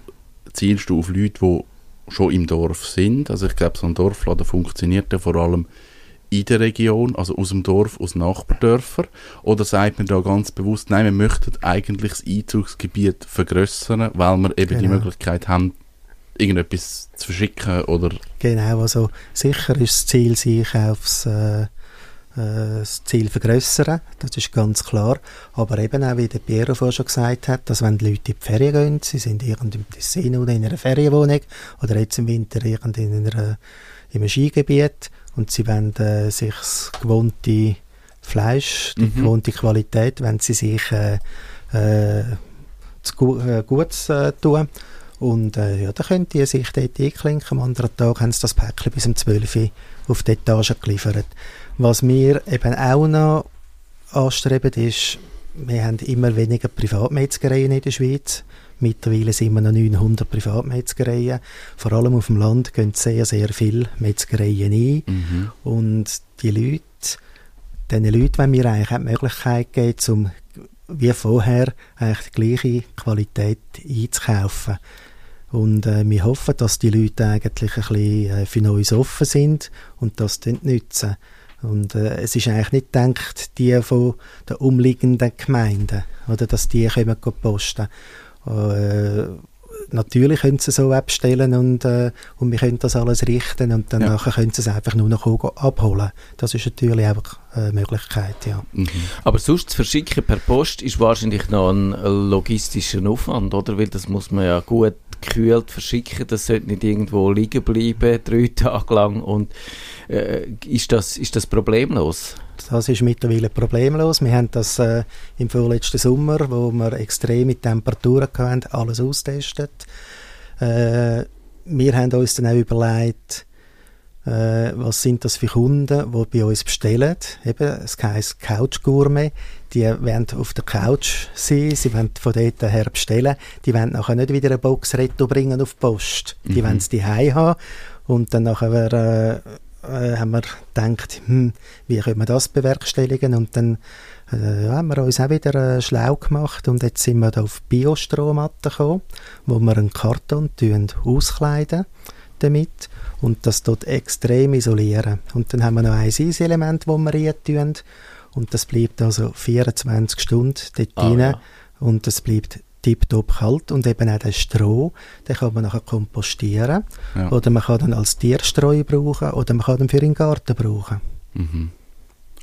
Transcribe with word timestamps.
zielst 0.54 0.90
du 0.90 1.00
auf 1.00 1.10
Leute, 1.10 1.40
die 1.40 1.64
schon 2.10 2.32
im 2.32 2.48
Dorf 2.48 2.86
sind? 2.86 3.30
Also 3.30 3.48
ich 3.48 3.56
glaube, 3.56 3.78
so 3.78 3.88
ein 3.88 3.94
Dorfladen 3.94 4.46
funktioniert 4.46 5.12
ja 5.14 5.20
vor 5.20 5.36
allem 5.36 5.68
in 6.40 6.46
der 6.46 6.60
Region, 6.60 7.16
also 7.16 7.36
aus 7.38 7.50
dem 7.50 7.64
Dorf, 7.64 8.00
aus 8.00 8.16
Nachbardörfern? 8.16 9.08
Oder 9.44 9.66
sagt 9.66 9.98
man 9.98 10.08
da 10.08 10.20
ganz 10.20 10.52
bewusst, 10.52 10.90
nein, 10.90 11.06
wir 11.06 11.12
möchten 11.12 11.52
eigentlich 11.62 12.12
das 12.12 12.24
Einzugsgebiet 12.28 13.26
vergrößern, 13.26 14.12
weil 14.14 14.38
wir 14.38 14.58
eben 14.58 14.78
die 14.78 14.86
Genau. 14.86 14.96
Möglichkeit 14.96 15.48
haben, 15.48 15.74
irgendetwas 16.38 17.10
zu 17.16 17.28
verschicken 17.28 17.84
oder... 17.84 18.10
Genau, 18.40 18.82
also 18.82 19.10
sicher 19.34 19.76
ist 19.80 19.94
das 19.94 20.06
Ziel, 20.08 20.36
sich 20.36 20.74
aufs 20.76 21.26
äh, 21.26 21.68
äh, 22.36 22.80
das 22.80 23.04
Ziel 23.04 23.30
vergrössern, 23.30 24.02
das 24.20 24.36
ist 24.38 24.52
ganz 24.52 24.84
klar. 24.84 25.20
Aber 25.54 25.78
eben 25.78 26.04
auch, 26.04 26.18
wie 26.18 26.28
der 26.28 26.40
Piero 26.40 26.74
vorhin 26.74 26.94
schon 26.94 27.06
gesagt 27.06 27.48
hat, 27.48 27.70
dass 27.70 27.82
wenn 27.82 27.98
die 27.98 28.10
Leute 28.10 28.32
in 28.32 28.38
die 28.40 28.46
Ferien 28.46 28.74
gehen, 28.74 29.00
sie 29.04 29.20
sind 29.20 29.44
irgendwo 29.44 29.78
im 29.78 29.90
Tessin 29.90 30.36
oder 30.38 30.54
in 30.54 30.66
einer 30.66 30.78
Ferienwohnung 30.78 31.42
oder 31.82 31.98
jetzt 31.98 32.18
im 32.18 32.28
Winter 32.28 32.64
irgendwo 32.66 33.02
in, 33.02 33.28
einer, 33.28 33.58
in 34.12 34.22
einem 34.22 34.30
Skigebiet 34.30 35.12
und 35.36 35.52
sie 35.52 35.66
wollen 35.68 35.96
äh, 35.96 36.30
sich 36.32 36.54
das 36.56 36.92
gewohnte 37.02 37.76
Fleisch, 38.22 38.94
die 38.98 39.02
Mhm. 39.04 39.16
gewohnte 39.16 39.52
Qualität, 39.52 40.22
wenn 40.22 40.40
sie 40.40 40.54
sich 40.54 40.92
äh, 40.92 41.20
äh, 41.74 42.24
zu 43.02 43.40
äh, 43.40 43.64
Gutes 43.64 44.10
äh, 44.10 44.32
tun. 44.34 44.70
Und 45.20 45.58
äh, 45.58 45.84
ja, 45.84 45.92
dann 45.92 46.08
können 46.08 46.28
die 46.30 46.46
sich 46.46 46.70
dort 46.72 47.00
einklinken. 47.00 47.58
Am 47.58 47.62
anderen 47.64 47.96
Tag 47.96 48.22
haben 48.22 48.32
sie 48.32 48.42
das 48.42 48.54
Päckchen 48.54 48.92
bis 48.92 49.06
um 49.06 49.16
12 49.16 49.56
Uhr 49.56 49.70
auf 50.08 50.24
die 50.24 50.34
Etage 50.34 50.74
geliefert. 50.82 51.26
Was 51.78 52.04
wir 52.04 52.46
eben 52.48 52.76
auch 52.76 53.08
noch 53.08 53.46
anstreben, 54.12 54.72
ist, 54.74 55.18
wir 55.54 55.84
haben 55.86 55.98
immer 56.00 56.36
weniger 56.36 56.68
Privatmetzgereien 56.68 57.72
in 57.72 57.82
der 57.82 57.92
Schweiz. 57.92 58.44
Mittlerweile 58.84 59.32
sind 59.32 59.54
wir 59.54 59.62
noch 59.62 59.72
900 59.72 60.30
Privatmetzgereien. 60.30 61.40
Vor 61.78 61.94
allem 61.94 62.16
auf 62.16 62.28
dem 62.28 62.36
Land 62.36 62.74
gehen 62.74 62.94
sehr, 62.94 63.26
sehr 63.26 63.50
viele 63.50 63.88
Metzgereien 63.98 64.74
ein. 64.74 65.04
Mhm. 65.08 65.52
Und 65.64 66.22
die 66.42 66.52
Leute, 66.52 66.84
diesen 67.90 68.06
Leuten 68.06 68.38
wollen 68.40 68.52
wir 68.52 68.66
eigentlich 68.66 68.92
auch 68.92 68.98
die 68.98 69.06
Möglichkeit 69.06 69.72
geben, 69.72 69.96
um 70.10 70.32
wie 70.90 71.14
vorher 71.14 71.74
eigentlich 71.96 72.30
die 72.30 72.42
gleiche 72.42 72.84
Qualität 72.98 73.60
einzukaufen. 73.88 74.78
Und 75.52 75.86
äh, 75.86 76.04
wir 76.10 76.26
hoffen, 76.26 76.56
dass 76.58 76.78
die 76.78 76.90
Leute 76.90 77.26
eigentlich 77.26 77.78
ein 77.78 77.84
bisschen 77.88 78.38
äh, 78.38 78.46
für 78.46 78.62
Neues 78.62 78.92
offen 78.92 79.26
sind 79.26 79.72
und 79.98 80.20
das 80.20 80.42
dann 80.42 80.60
nutzen. 80.64 81.16
Und 81.62 81.96
äh, 81.96 82.18
es 82.18 82.36
ist 82.36 82.50
eigentlich 82.50 82.72
nicht 82.74 82.92
gedacht, 82.92 83.58
die 83.58 83.82
von 83.82 84.16
den 84.50 84.58
umliegenden 84.58 85.32
Gemeinden, 85.38 86.04
oder 86.28 86.48
dass 86.48 86.68
die 86.68 86.88
kommen 86.88 87.16
posten. 87.42 87.88
Äh, 88.46 89.28
natürlich 89.92 90.42
können 90.42 90.60
sie 90.60 90.72
so 90.72 90.92
abstellen 90.92 91.54
und, 91.54 91.86
äh, 91.86 92.12
und 92.38 92.52
wir 92.52 92.60
können 92.60 92.80
das 92.80 92.96
alles 92.96 93.28
richten 93.28 93.72
und 93.72 93.92
dann 93.94 94.02
Ja. 94.02 94.10
nachher 94.10 94.34
können 94.34 94.52
sie 94.52 94.62
es 94.62 94.68
einfach 94.68 94.96
nur 94.96 95.10
noch 95.10 95.26
abholen. 95.56 96.12
Das 96.38 96.54
ist 96.54 96.66
natürlich 96.66 97.06
einfach 97.06 97.40
eine 97.54 97.74
Möglichkeit, 97.74 98.36
ja. 98.46 98.64
Mhm. 98.74 98.88
Aber 99.24 99.40
sonst 99.40 99.70
zu 99.72 99.76
verschicken 99.78 100.24
per 100.24 100.38
Post 100.38 100.82
ist 100.82 101.00
wahrscheinlich 101.00 101.50
noch 101.50 101.72
ein 101.72 101.92
logistischer 102.30 103.06
Aufwand, 103.08 103.54
oder? 103.54 103.78
Weil 103.78 103.88
das 103.88 104.08
muss 104.08 104.32
man 104.32 104.46
ja 104.46 104.60
gut 104.62 104.96
gekühlt 105.22 105.72
verschicken, 105.72 106.28
das 106.28 106.48
sollte 106.48 106.68
nicht 106.68 106.84
irgendwo 106.84 107.32
liegen 107.32 107.64
bleiben, 107.64 108.20
drei 108.24 108.48
Tage 108.56 108.94
lang. 108.94 109.22
Und 109.22 109.52
äh, 110.10 110.48
ist, 110.66 110.92
das, 110.92 111.18
ist 111.18 111.36
das 111.36 111.48
problemlos? 111.48 112.36
Das 112.74 112.90
ist 112.90 113.04
mittlerweile 113.04 113.52
problemlos. 113.52 114.20
Wir 114.24 114.32
haben 114.32 114.50
das 114.50 114.80
äh, 114.80 115.04
im 115.38 115.48
vorletzten 115.48 116.00
Sommer, 116.00 116.50
wo 116.50 116.72
wir 116.72 116.94
extreme 116.94 117.54
Temperaturen 117.54 118.30
hatten, 118.36 118.64
alles 118.72 119.00
austestet. 119.00 119.70
Äh, 120.60 121.26
wir 121.66 121.96
haben 121.96 122.12
uns 122.14 122.34
dann 122.34 122.48
auch 122.48 122.56
überlegt, 122.56 123.46
äh, 124.26 124.72
was 124.74 125.04
sind 125.04 125.24
das 125.24 125.38
für 125.38 125.46
Kunden, 125.46 126.12
die 126.12 126.26
bei 126.40 126.46
uns 126.46 126.64
bestellen. 126.64 127.16
Eben, 127.46 127.68
es 127.84 127.96
heisst 128.02 128.40
Couch 128.40 128.82
Gourmet. 128.82 129.34
Die 129.76 129.84
wollen 129.84 130.26
auf 130.36 130.56
der 130.56 130.64
Couch 130.64 131.28
sein, 131.36 131.76
sie 131.76 131.94
wollen 131.94 132.10
von 132.20 132.34
dort 132.34 132.64
her 132.64 132.88
bestellen. 132.92 133.36
Die 133.68 133.74
wollen 133.76 133.92
nachher 133.92 134.16
nicht 134.16 134.34
wieder 134.34 134.50
eine 134.50 134.58
Box 134.58 134.98
Retto 134.98 135.28
bringen 135.28 135.62
auf 135.62 135.76
die 135.76 135.80
Post. 135.80 136.38
Die 136.44 136.64
Mhm. 136.64 136.66
wollen 136.66 136.78
es 136.78 136.90
daheim 136.90 137.36
haben. 137.36 137.60
Und 138.08 138.34
dann 138.34 138.44
nachher 138.44 138.92
äh, 138.94 139.40
äh, 139.84 140.18
haben 140.18 140.32
wir 140.32 140.42
gedacht, 140.74 141.22
hm, 141.26 141.54
wie 141.88 142.00
können 142.00 142.20
wir 142.20 142.26
das 142.26 142.48
bewerkstelligen? 142.48 143.36
Und 143.36 143.56
dann 143.56 143.78
äh, 144.32 144.70
haben 144.70 144.88
wir 144.88 145.04
uns 145.04 145.20
auch 145.20 145.30
wieder 145.30 145.78
äh, 145.78 145.82
schlau 145.82 146.16
gemacht 146.16 146.68
und 146.68 146.84
jetzt 146.84 147.04
sind 147.04 147.20
wir 147.20 147.32
da 147.32 147.44
auf 147.44 147.62
Biostrohmatten 147.64 148.72
gekommen, 148.72 149.02
wo 149.46 149.60
wir 149.60 149.78
einen 149.78 149.92
Karton 149.92 150.50
auskleiden 151.04 151.86
damit 152.40 152.90
und 153.22 153.46
das 153.46 153.64
dort 153.64 153.86
extrem 153.86 154.54
isolieren. 154.54 155.20
Und 155.34 155.54
dann 155.54 155.64
haben 155.64 155.76
wir 155.76 155.84
noch 155.84 155.94
ein 155.94 156.08
Eiselement, 156.08 156.88
das 156.88 156.98
wir 156.98 157.14
rein 157.14 157.34
tun 157.46 157.74
und 158.34 158.54
das 158.54 158.66
bleibt 158.66 159.02
also 159.02 159.32
24 159.34 160.20
Stunden 160.20 160.62
dort 160.76 160.90
Ah, 160.96 161.08
rein 161.08 161.20
ja. 161.20 161.42
und 161.80 162.08
es 162.08 162.22
bleibt 162.22 162.60
tiptop 162.84 163.34
kalt 163.40 163.72
und 163.72 163.88
eben 163.88 164.08
auch 164.10 164.20
der 164.20 164.32
Stroh, 164.32 164.94
den 165.28 165.36
kann 165.36 165.54
man 165.56 165.64
nachher 165.64 165.80
kompostieren 165.80 166.84
Ja. 167.16 167.32
oder 167.32 167.50
man 167.50 167.64
kann 167.64 167.80
dann 167.80 167.94
als 167.94 168.18
Tierstreu 168.18 168.84
brauchen 168.84 169.32
oder 169.32 169.54
man 169.56 169.66
kann 169.66 169.80
ihn 169.80 169.90
für 169.90 170.00
den 170.00 170.14
Garten 170.14 170.54
brauchen. 170.54 171.02
Mhm. 171.34 171.72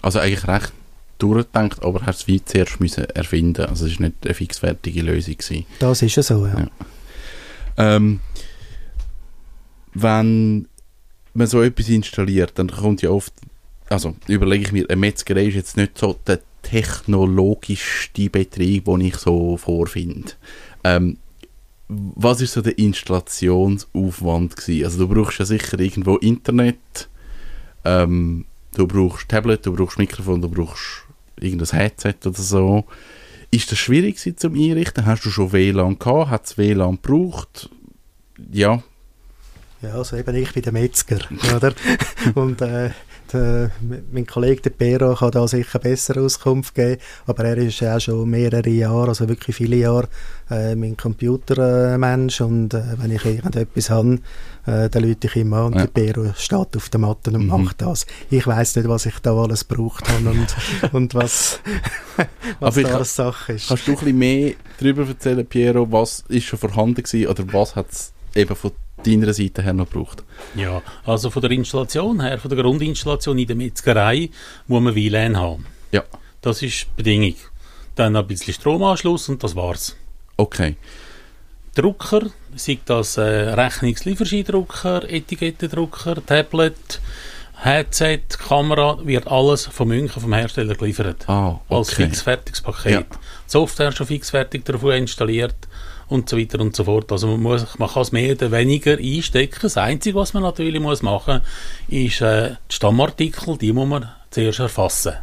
Also 0.03 0.18
eigentlich 0.18 0.48
recht 0.48 0.72
durchgedacht, 1.18 1.85
aber 1.85 2.00
hast 2.07 2.22
es 2.22 2.26
wie 2.26 2.42
zuerst 2.44 2.81
müssen 2.81 3.05
erfinden. 3.05 3.66
Also 3.66 3.87
es 3.87 3.92
ist 3.92 4.00
nicht 4.00 4.14
eine 4.24 4.35
fixfertige 4.35 5.03
Lösung 5.03 5.37
gewesen. 5.37 5.66
Das 5.79 6.03
ist 6.03 6.16
ja 6.16 6.22
so, 6.22 6.46
ja. 6.46 6.59
Ja. 6.59 6.68
Ähm, 7.76 8.20
wenn 9.94 10.66
man 11.35 11.46
so 11.46 11.62
etwas 11.62 11.88
installiert, 11.88 12.53
dann 12.57 12.68
kommt 12.68 13.03
ja 13.03 13.11
oft, 13.11 13.33
also 13.88 14.14
überlege 14.29 14.64
ich 14.64 14.72
mir, 14.72 14.87
eine 14.88 14.96
Metzgerei 14.96 15.46
ist 15.46 15.55
jetzt 15.55 15.76
nicht 15.76 15.98
so 15.98 16.18
der 16.26 16.40
technologischste 16.62 18.31
Betrieb, 18.31 18.85
den 18.87 19.01
ich 19.01 19.16
so 19.16 19.57
vorfinde. 19.57 20.33
Ähm, 20.85 21.18
was 21.88 22.40
ist 22.40 22.53
so 22.53 22.62
der 22.62 22.79
Installationsaufwand 22.79 24.57
gewesen? 24.57 24.85
Also 24.85 24.99
du 24.99 25.09
brauchst 25.12 25.38
ja 25.38 25.44
sicher 25.44 25.79
irgendwo 25.79 26.16
Internet, 26.16 27.09
ähm, 27.85 28.44
du 28.77 28.87
brauchst 28.87 29.29
Tablet, 29.29 29.66
du 29.66 29.75
brauchst 29.75 29.99
Mikrofon, 29.99 30.40
du 30.40 30.49
brauchst 30.49 31.05
irgendein 31.40 31.79
Headset 31.79 32.14
oder 32.25 32.40
so. 32.40 32.85
Ist 33.51 33.73
das 33.73 33.79
schwierig 33.79 34.16
gewesen 34.16 34.37
zum 34.37 34.55
Einrichten? 34.55 35.07
Hast 35.07 35.25
du 35.25 35.31
schon 35.31 35.53
WLAN 35.53 35.99
gehabt? 35.99 36.31
Hat 36.31 36.46
es 36.46 36.57
WLAN 36.57 37.01
gebraucht? 37.03 37.68
Ja. 38.53 38.83
Ja, 39.83 39.94
also 39.94 40.16
eben 40.16 40.35
ich 40.37 40.53
bin 40.53 40.62
der 40.62 40.73
Metzger, 40.73 41.18
oder? 41.57 41.75
Und 42.35 42.61
äh, 42.61 42.90
der, 43.33 43.71
mein 44.12 44.27
Kollege 44.27 44.62
der 44.62 44.71
Pero 44.71 45.14
kann 45.14 45.31
da 45.31 45.47
sicher 45.49 45.79
besser 45.79 46.21
Auskunft 46.21 46.75
geben, 46.75 47.01
aber 47.27 47.45
er 47.45 47.57
ist 47.59 47.81
ja 47.81 47.97
auch 47.97 48.01
schon 48.01 48.29
mehrere 48.31 48.69
Jahre, 48.71 49.09
also 49.09 49.29
wirklich 49.29 49.57
viele 49.57 49.77
Jahre, 49.77 50.09
äh, 50.51 50.75
mein 50.75 50.97
Computermensch 50.97 52.40
und 52.40 52.75
äh, 52.75 52.83
wenn 52.99 53.11
ich 53.11 53.25
irgendetwas 53.25 53.90
habe, 53.90 54.19
äh, 54.66 54.88
dann 54.88 55.03
lüte 55.03 55.27
ich 55.27 55.37
an 55.37 55.53
und 55.53 55.75
Ja. 55.75 55.87
der 55.87 55.88
Pero 55.88 56.33
steht 56.37 56.77
auf 56.77 56.88
der 56.90 57.01
Matte 57.01 57.31
und 57.31 57.43
Mhm. 57.47 57.62
macht 57.64 57.81
das. 57.83 58.07
Ich 58.31 58.47
weiß 58.47 58.77
nicht, 58.77 58.88
was 58.88 59.07
ich 59.07 59.19
da 59.21 59.35
alles 59.35 59.66
gebraucht 59.69 60.09
habe 60.09 60.31
und, 60.31 60.47
und 60.93 61.14
was, 61.14 61.61
was 62.61 62.77
Aber 62.79 62.88
da 62.88 62.95
alles 62.97 63.16
Sache 63.16 63.55
ist. 63.55 63.69
Kannst 63.69 63.87
du 63.87 63.93
ein 63.93 63.99
bisschen 63.99 64.19
mehr 64.19 64.53
darüber 64.79 65.07
erzählen, 65.07 65.47
Piero, 65.47 65.90
was 65.90 66.25
ist 66.29 66.45
schon 66.45 66.59
vorhanden 66.59 67.03
gewesen 67.03 67.27
oder 67.29 67.45
was 67.53 67.77
hat 67.77 67.90
es 67.90 68.12
eben 68.35 68.57
von 68.57 68.73
deiner 69.05 69.33
Seite 69.33 69.62
her 69.62 69.73
noch 69.73 69.88
gebraucht? 69.88 70.23
Ja, 70.55 70.83
also 71.05 71.31
von 71.31 71.43
der 71.43 71.51
Installation 71.51 72.21
her, 72.21 72.38
von 72.38 72.51
der 72.51 72.62
Grundinstallation 72.62 73.38
in 73.38 73.47
der 73.47 73.57
Metzgerei, 73.57 74.31
muss 74.66 74.83
man 74.83 74.95
WLAN 74.95 75.37
haben. 75.37 75.66
Ja. 75.93 76.05
Das 76.40 76.62
ist 76.62 76.83
die 76.83 76.87
Bedingung. 76.97 77.35
Dann 77.95 78.16
ein 78.16 78.27
bisschen 78.27 78.55
Stromanschluss 78.55 79.29
und 79.29 79.43
das 79.43 79.57
war's. 79.57 79.97
Okay. 80.37 80.77
Drucker, 81.75 82.31
sei 82.57 82.79
das 82.85 83.16
äh, 83.16 83.23
Rechnungslieferscheindrucker, 83.23 85.09
Etikettendrucker, 85.09 86.25
Tablet, 86.25 87.01
Headset, 87.62 88.23
Kamera, 88.38 88.99
wird 89.05 89.29
alles 89.29 89.66
von 89.66 89.88
München 89.88 90.23
vom 90.23 90.33
Hersteller 90.33 90.75
geliefert. 90.75 91.29
Ah, 91.29 91.61
Als 91.69 91.93
okay. 91.93 92.05
fixfertiges 92.05 92.62
Paket. 92.62 92.93
Ja. 92.93 93.01
Die 93.01 93.16
Software 93.47 93.93
schon 93.93 94.07
fixfertig 94.07 94.64
davon 94.64 94.93
installiert 94.93 95.69
und 96.11 96.29
so 96.29 96.37
weiter 96.37 96.61
und 96.61 96.77
so 96.77 96.85
fort. 96.85 97.11
Also 97.12 97.29
man, 97.29 97.40
muss, 97.40 97.79
man 97.79 97.88
kann 97.88 98.03
es 98.03 98.12
mehr 98.12 98.33
oder 98.33 98.51
weniger 98.51 98.99
einstecken. 98.99 99.61
Das 99.62 99.77
Einzige, 99.77 100.16
was 100.16 100.35
man 100.35 100.42
natürlich 100.42 100.81
muss 100.81 101.03
machen 101.03 101.40
ist 101.88 102.20
äh, 102.20 102.57
die 102.70 102.75
Stammartikel, 102.75 103.57
die 103.57 103.73
muss 103.73 103.88
man 103.88 104.11
zuerst 104.31 104.59
erfassen. 104.59 105.14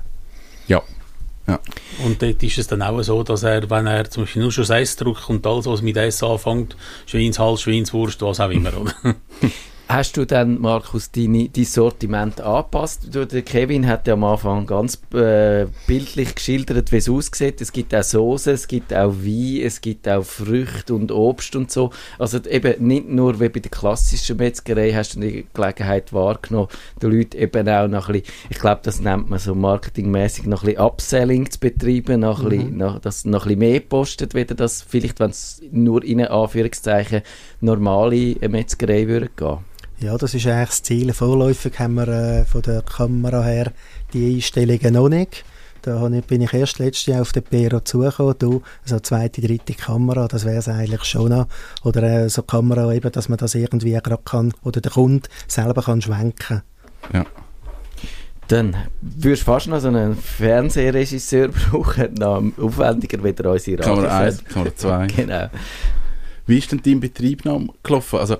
Ja. 1.47 1.60
Und 2.04 2.21
dort 2.21 2.43
ist 2.43 2.58
es 2.58 2.67
dann 2.67 2.82
auch 2.82 3.02
so, 3.04 3.23
dass 3.23 3.43
er, 3.43 3.69
wenn 3.69 3.88
er 3.88 4.10
zum 4.10 4.23
Beispiel 4.23 4.41
nur 4.41 4.52
schon 4.52 4.63
das 4.63 4.69
S 4.69 4.95
drückt 4.97 5.30
und 5.30 5.45
alles, 5.47 5.65
was 5.65 5.82
mit 5.82 5.95
S 5.95 6.21
anfängt, 6.21 6.76
Schweinshals, 7.06 7.62
Schweinswurst, 7.62 8.21
was 8.21 8.39
auch 8.39 8.50
immer, 8.50 8.76
oder? 8.78 8.93
Hast 9.89 10.17
du 10.17 10.26
dann, 10.26 10.60
Markus, 10.60 11.12
deine, 11.12 11.47
dein 11.47 11.63
Sortiment 11.63 12.41
angepasst? 12.41 13.08
Du, 13.15 13.26
der 13.26 13.41
Kevin 13.41 13.88
hat 13.88 14.06
ja 14.06 14.15
am 14.15 14.26
Anfang 14.26 14.67
ganz 14.67 15.00
äh, 15.13 15.65
bildlich 15.88 16.36
geschildert, 16.36 16.91
wie 16.91 16.97
es 16.97 17.08
aussieht. 17.08 17.62
Es 17.62 17.71
gibt 17.71 17.95
auch 17.95 18.04
Soße, 18.04 18.52
es 18.52 18.67
gibt 18.67 18.93
auch 18.93 19.13
Wein, 19.13 19.62
es 19.63 19.80
gibt 19.80 20.10
auch 20.10 20.26
Früchte 20.26 20.93
und 20.93 21.10
Obst 21.13 21.56
und 21.56 21.71
so. 21.71 21.91
Also 22.19 22.38
eben 22.50 22.86
nicht 22.86 23.08
nur 23.08 23.39
wie 23.39 23.47
bei 23.47 23.62
der 23.62 23.71
klassischen 23.71 24.36
Metzgerei 24.36 24.91
hast 24.91 25.15
du 25.15 25.21
die 25.21 25.47
Gelegenheit 25.54 26.12
wahrgenommen, 26.12 26.67
den 27.02 27.12
Leuten 27.12 27.38
eben 27.38 27.69
auch 27.69 27.88
noch 27.88 28.10
ein 28.10 28.21
bisschen, 28.21 28.36
ich 28.50 28.60
glaube, 28.60 28.82
das 28.84 29.00
nennt 29.00 29.30
man 29.30 29.39
so 29.39 29.56
marketingmäßig 29.56 30.47
noch 30.47 30.63
ein 30.63 30.65
bisschen 30.65 30.82
Upselling 30.82 31.50
zu 31.50 31.62
betreiben, 31.62 32.19
noch 32.19 32.43
ein 32.43 32.50
bisschen, 32.50 32.78
noch, 32.78 33.00
dass 33.00 33.23
noch 33.23 33.45
ein 33.45 33.58
bisschen 33.58 33.60
mehr 33.60 33.80
postet, 33.80 34.34
weder 34.34 34.54
das 34.54 34.82
vielleicht, 34.82 35.21
wenn 35.21 35.30
es 35.30 35.62
nur 35.71 36.04
in 36.04 36.19
Anführungszeichen 36.19 37.21
normale 37.62 38.36
Metzgerei 38.50 39.08
würde 39.08 39.30
gehen. 39.34 39.60
Ja, 39.99 40.15
das 40.15 40.36
ist 40.36 40.45
eigentlich 40.45 40.69
das 40.69 40.83
Ziel. 40.83 41.12
Vorläufig 41.13 41.79
haben 41.79 41.95
wir 41.95 42.07
äh, 42.07 42.45
von 42.45 42.62
der 42.62 42.83
Kamera 42.83 43.43
her 43.43 43.71
die 44.13 44.36
Einstellungen 44.36 44.93
noch 44.93 45.10
nicht. 45.10 45.43
Da 45.81 46.07
bin 46.27 46.41
ich 46.41 46.53
erst 46.53 46.79
letztes 46.79 47.05
Jahr 47.07 47.21
auf 47.21 47.31
den 47.31 47.43
Pero 47.43 47.79
zugekommen. 47.79 48.36
Du, 48.38 48.62
so 48.86 48.99
zweite, 48.99 49.41
dritte 49.41 49.73
Kamera, 49.73 50.27
das 50.27 50.45
wäre 50.45 50.57
es 50.57 50.67
eigentlich 50.67 51.03
schon 51.05 51.29
noch. 51.29 51.47
Oder 51.83 52.03
äh, 52.03 52.29
so 52.29 52.43
Kamera 52.43 52.93
eben, 52.93 53.12
dass 53.12 53.29
man 53.29 53.38
das 53.38 53.55
irgendwie 53.55 53.93
gerade 53.93 54.21
kann, 54.23 54.53
oder 54.63 54.81
der 54.81 54.91
Kunde 54.91 55.29
selber 55.47 55.81
kann 55.81 56.01
schwenken. 56.01 56.62
Ja. 57.13 57.25
Dann 58.49 58.75
würdest 59.01 59.41
du 59.41 59.45
fast 59.45 59.67
noch 59.67 59.79
so 59.79 59.88
einen 59.88 60.15
Fernsehregisseur 60.15 61.47
brauchen, 61.71 62.13
noch 62.13 62.43
aufwendiger 62.57 63.23
wieder 63.23 63.51
unsere 63.51 63.81
Kamera 63.81 64.07
Radiofans. 64.07 64.45
1, 64.45 64.53
Kamera 64.53 64.75
2. 64.75 65.07
Genau. 65.15 65.49
Wie 66.45 66.57
ist 66.60 66.71
denn 66.71 66.81
dein 66.83 66.99
Betriebnahme 66.99 67.69
gelaufen? 67.83 68.19
Also, 68.19 68.38